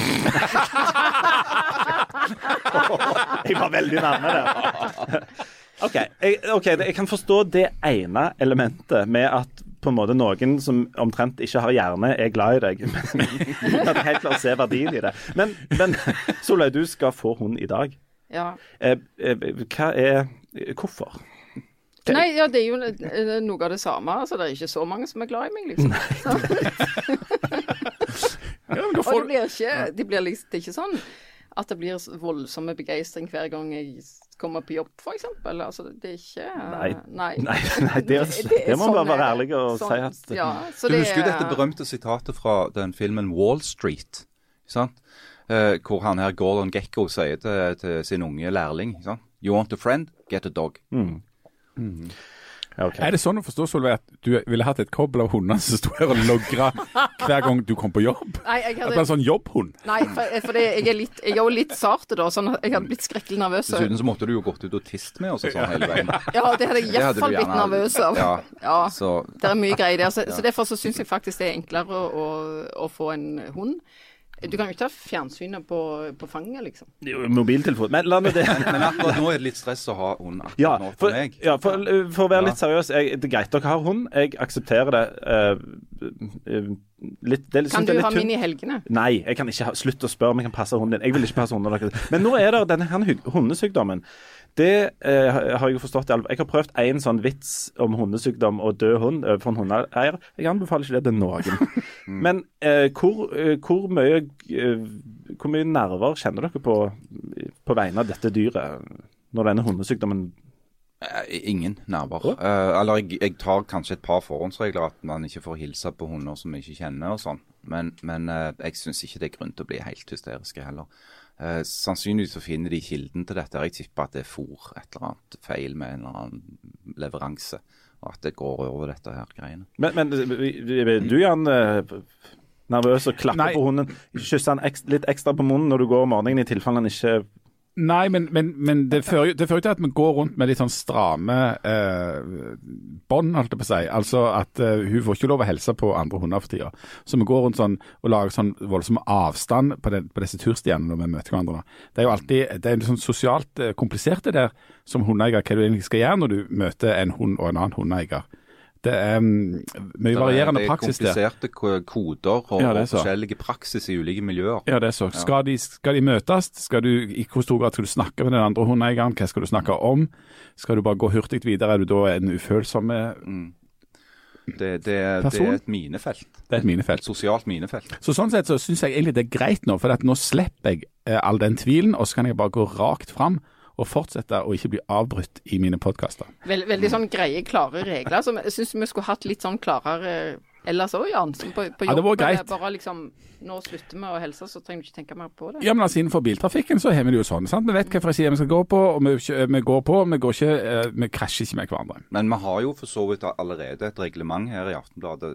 [3.48, 5.24] Jeg var veldig nærme der.
[5.86, 10.58] OK, jeg, ok, jeg kan forstå det ene elementet med at på en måte noen
[10.62, 12.84] som omtrent ikke har hjerne, er glad i deg.
[13.62, 15.14] Men at jeg helt klart ser verdien i det.
[15.38, 15.96] Men, men
[16.44, 17.96] Solveig, du skal få hund i dag.
[18.30, 18.52] Ja.
[18.80, 21.20] Eh, eh, hva er Hvorfor?
[22.10, 22.78] Nei, ja, det er jo
[23.44, 24.14] noe av det samme.
[24.22, 25.92] Altså, det er ikke så mange som er glad i meg, liksom.
[28.70, 29.12] ja, får...
[29.12, 30.96] Og det blir ikke, det blir liksom, det er ikke sånn
[31.60, 34.00] at det blir voldsomme begeistring hver gang jeg
[34.40, 35.26] kommer på jobb, f.eks.
[35.44, 36.90] Altså, det er ikke Nei.
[37.20, 38.20] Nei, Nei, nei, det,
[38.66, 41.26] det må man bare være ærlig og si at ja, så Du det husker jo
[41.26, 44.24] er- dette berømte sitatet fra den filmen Wall Street?
[44.70, 44.98] Sant?
[45.50, 49.20] Eh, hvor han her Gordon Gekko sier til, til sin unge lærling sant?
[49.42, 50.08] You want a friend?
[50.30, 50.76] Get a dog.
[50.92, 51.04] Ja,
[52.78, 52.98] ok.
[53.02, 55.80] Er det sånn å forstå, Solveig, at du ville hatt et kobbel av hunder som
[55.80, 56.70] sto her og logra
[57.24, 58.38] hver gang du kom på jobb?
[58.46, 59.72] Nei, jeg At det hadde, en sånn jobbhund?
[59.88, 62.64] nei for, for det, jeg er litt, jeg er jo litt sarte da, sånn at
[62.66, 63.72] jeg hadde blitt skrekkelig nervøs.
[63.74, 66.12] Dessuten så måtte du jo gått ut og tist med oss og sånn hele veien.
[66.36, 68.20] Ja, det hadde jeg hadde iallfall blitt nervøs av.
[68.20, 68.30] Ja,
[68.70, 68.78] Ja.
[68.92, 70.12] Så Det er mye greier der.
[70.14, 72.28] Så, så derfor så syns jeg faktisk det er enklere å, å,
[72.86, 73.80] å få en hund.
[74.40, 75.78] Du kan jo ikke ha fjernsynet på,
[76.16, 76.88] på fanget, liksom.
[77.04, 77.90] Det jo Mobiltelefon.
[77.92, 80.62] Men la nå det Men akkurat nå er det litt stress å ha hund akkurat
[80.64, 81.36] Ja, nå for, for meg.
[81.44, 81.84] ja, for,
[82.16, 82.46] for å være Ja.
[82.48, 84.06] litt seriøs, jeg, det er greit dere har hund.
[84.16, 85.02] Jeg aksepterer det.
[85.36, 86.08] eh,
[86.56, 86.70] eh,
[87.22, 88.80] litt, det Kan du det er ha min i helgene?
[88.88, 91.06] Nei, jeg kan ikke ha, slutt å spørre om jeg kan passe hunden din.
[91.10, 92.10] Jeg vil ikke passe hunden deres.
[92.12, 94.02] Men nå er det denne hundesykdommen.
[94.58, 96.10] Det eh, har jeg jo forstått.
[96.10, 100.18] Jeg har prøvd én sånn vits om hundesykdom og død hund overfor en hundeeier.
[100.38, 101.70] Jeg anbefaler ikke det til noen.
[102.26, 104.84] Men eh, hvor, eh, hvor mye eh,
[105.36, 106.76] Hvor mye nerver kjenner dere på
[107.64, 108.82] på vegne av dette dyret
[109.30, 110.24] når denne hundesykdommen
[111.00, 112.26] Eh, Ingen nerver.
[112.26, 116.08] Uh, eller jeg, jeg tar kanskje et par forhåndsregler, at man ikke får hilse på
[116.10, 117.40] hunder som vi ikke kjenner og sånn.
[117.72, 120.90] Men, men uh, jeg syns ikke det er grunn til å bli helt hysteriske heller.
[121.40, 123.62] Eh, sannsynligvis så finner de kilden til dette.
[123.64, 127.62] Jeg tipper at det er fòr, et eller annet feil med en eller annen leveranse.
[128.00, 129.66] Og at det går over dette her greiene.
[129.80, 130.12] Men, men
[131.08, 131.96] du Jan, eh,
[132.72, 133.52] nervøs og klapper Nei.
[133.56, 133.90] på hunden.
[134.16, 136.88] Kysser han ekst, litt ekstra på munnen når du går om morgenen i tilfelle han
[136.88, 137.20] ikke
[137.78, 140.58] Nei, men, men, men det fører det fører til at vi går rundt med litt
[140.58, 142.16] sånn stramme eh,
[143.08, 143.78] bånd, holdt jeg på å si.
[143.86, 146.72] Altså at eh, hun får ikke lov å hilse på andre hunder for tida.
[147.06, 150.90] Så vi går rundt sånn og lager sånn voldsom avstand på, den, på disse turstiene
[150.90, 151.62] når vi møter hverandre.
[151.94, 154.52] Det er jo alltid det er sånn sosialt eh, komplisert det der
[154.90, 157.78] som hundeeier, hva du egentlig skal gjøre når du møter en hund og en annen
[157.78, 158.26] hundeeier.
[158.80, 159.60] Det er mm,
[160.00, 161.10] mye varierende praksis Det der.
[161.10, 164.62] er kompliserte ko- koder og, Ja, og forskjellige praksis i ulike miljøer.
[164.66, 165.10] Ja, det er så.
[165.12, 166.50] Skal de, skal de møtes?
[166.54, 169.12] Skal du, I hvor stor grad skal du snakke med den andre hundeeieren?
[169.12, 170.08] Hva skal du snakke om?
[170.56, 171.74] Skal du bare gå hurtig videre?
[171.74, 173.48] Er du da en ufølsom mm.
[174.50, 176.26] Det, det, det er et minefelt.
[176.48, 177.04] Det er et minefelt.
[177.04, 177.92] Et sosialt minefelt.
[178.02, 180.88] Så sånn sett så syns jeg egentlig det er greit nå, for nå slipper jeg
[181.06, 183.38] eh, all den tvilen, og så kan jeg bare gå rakt fram
[183.80, 186.28] og fortsette å ikke bli avbrutt i mine podkaster.
[186.48, 188.20] Veld, veldig sånn greie, klare regler.
[188.26, 191.34] Som jeg syns vi skulle hatt litt sånn klarere ellers òg, Jan.
[191.34, 192.46] Som på, på Ja, det var greit.
[192.50, 193.10] Bare liksom
[193.40, 195.62] Nå slutter vi å helse, så trenger du ikke tenke mer på det.
[195.64, 197.46] Ja, men altså Innenfor biltrafikken så har vi det jo sånn.
[197.48, 197.64] sant?
[197.64, 199.14] Vi vet hvilken side vi skal gå på, og vi,
[199.54, 200.02] vi går på.
[200.12, 202.02] Vi, går ikke, eh, vi krasjer ikke med hverandre.
[202.12, 205.32] Men vi har jo for så vidt allerede et reglement her i Aftenbladet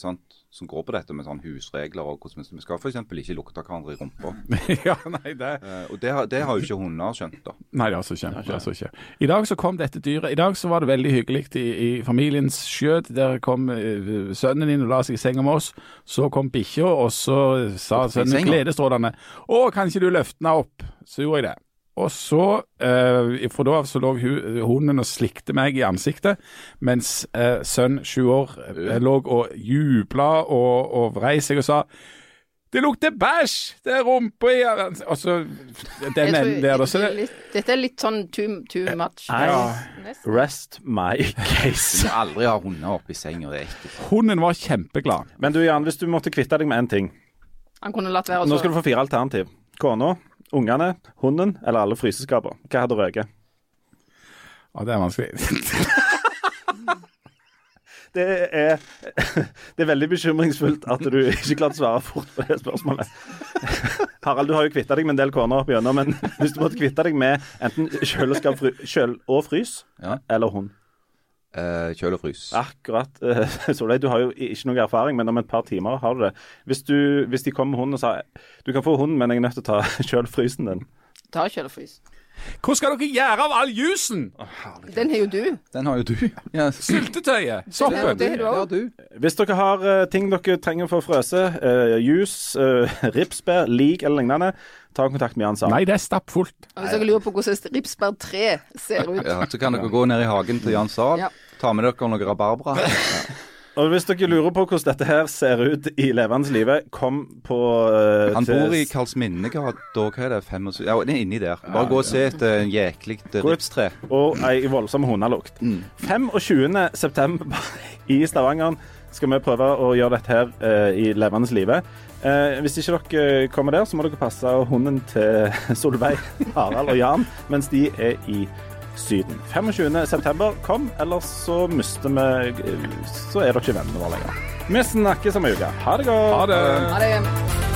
[0.00, 2.98] sant, som går på dette med sånn husregler og hvordan vi skal f.eks.
[3.00, 4.34] ikke lukte hverandre i rumpa.
[4.88, 5.52] ja, nei, det...
[5.64, 7.54] Eh, Og det har, det har jo ikke hunder skjønt, da.
[7.72, 8.90] Nei, det har altså skjønt, Det altså ikke.
[9.24, 10.28] I dag så kom dette dyret.
[10.34, 13.08] I dag så var det veldig hyggelig i, i familiens skjøt.
[13.16, 15.72] Der kom uh, sønnen din og la seg i senga med oss.
[16.04, 17.38] Så kom bikkja, og så
[17.80, 19.14] sa sønnen gledesstrålende
[19.48, 20.84] Å, kan ikke du løfte henne opp?
[21.08, 21.56] Så gjorde jeg det.
[22.00, 24.14] Og så, eh, fra da av så lå
[24.64, 26.40] hunden og slikte meg i ansiktet,
[26.80, 31.82] mens eh, sønn sju år eh, lå og jubla og, og vrei seg og sa
[32.72, 33.54] det lukter bæsj!
[33.84, 36.86] Det er rumpa i Og så den tror- enden der, da.
[36.88, 39.26] Så det dette er litt sånn too, too much.
[39.28, 39.74] Ja.
[40.24, 42.00] Rest my case.
[42.00, 43.66] Du må aldri ha hunder oppi senga, det
[44.08, 45.34] hunden var kjempeglad.
[45.38, 47.12] Men du Jan, hvis du måtte kvitte deg med én ting.
[47.82, 49.52] Han kunne latt være å Nå skal du få fire alternativ.
[49.82, 50.14] Kona,
[50.52, 50.94] ungene,
[51.24, 52.58] hunden eller alle fryseskapene.
[52.70, 53.32] Hva hadde røket?
[54.72, 55.32] Å, det er vanskelig.
[58.12, 58.76] Det er,
[59.76, 63.08] det er veldig bekymringsfullt at du ikke klarte å svare fort på det spørsmålet.
[64.26, 66.60] Harald, du har jo kvitta deg med en del koner opp igjennom, men hvis du
[66.60, 70.18] måtte kvitte deg med enten kjøleskap fry, kjøl og frys Ja.
[70.28, 70.68] eller hund
[71.52, 72.46] Eh, kjøl og frys.
[72.56, 73.10] Akkurat.
[73.20, 73.44] Uh,
[73.76, 76.32] Solveig, du har jo ikke noe erfaring, men om et par timer har du det.
[76.64, 78.14] Hvis, du, hvis de kommer med hunden og sa
[78.64, 80.86] du kan få hunden, men jeg er nødt til å ta kjøl frysen din.
[81.32, 82.00] Ta kjøl og frys.
[82.64, 84.22] Hva skal dere gjøre av all jusen?
[84.94, 85.42] Den har jo du.
[85.74, 86.14] Den har jo du.
[86.56, 87.68] Ja, Syltetøyet?
[87.68, 88.40] Det Soppen?
[88.40, 88.78] har du.
[89.20, 94.06] Hvis dere har uh, ting dere trenger for å frøse, uh, jus, uh, ripsbær, lik
[94.06, 94.52] eller lignende,
[94.96, 95.76] ta kontakt med Jan Sand.
[95.76, 96.72] Nei, det er stappfullt.
[96.72, 98.50] Hvis dere lurer på hvordan ripsbær 3
[98.80, 101.26] ser ut Ja, så kan dere gå ned i hagen til Jan Sahl.
[101.26, 101.32] Ja.
[101.62, 102.76] Ta med dere noe rabarbra.
[103.80, 107.56] Og hvis dere lurer på hvordan dette her ser ut i levende livet, kom på
[107.88, 111.62] uh, Han bor i Karlsminnegata, hva er det, 25 Ja, det er inni der.
[111.64, 113.88] Bare gå og se etter en jæklig ripstre.
[114.12, 115.62] Og ei voldsom hundelukt.
[116.04, 116.82] 25.
[117.00, 117.70] september
[118.12, 118.76] i Stavanger
[119.12, 121.88] skal vi prøve å gjøre dette her uh, i levende livet.
[122.20, 125.48] Uh, hvis ikke dere kommer der, så må dere passe hunden til
[125.80, 126.20] Solveig,
[126.52, 128.44] Harald og Jan mens de er i
[128.96, 129.40] Syden.
[129.52, 130.06] 25.
[130.06, 132.70] september, kom, ellers så mister vi
[133.08, 134.40] Så er dere ikke vennene våre lenger.
[134.68, 135.74] Vi snakkes om ei uke.
[135.84, 136.34] Ha det godt.
[136.38, 136.64] Ha det.
[136.92, 137.71] Ha det.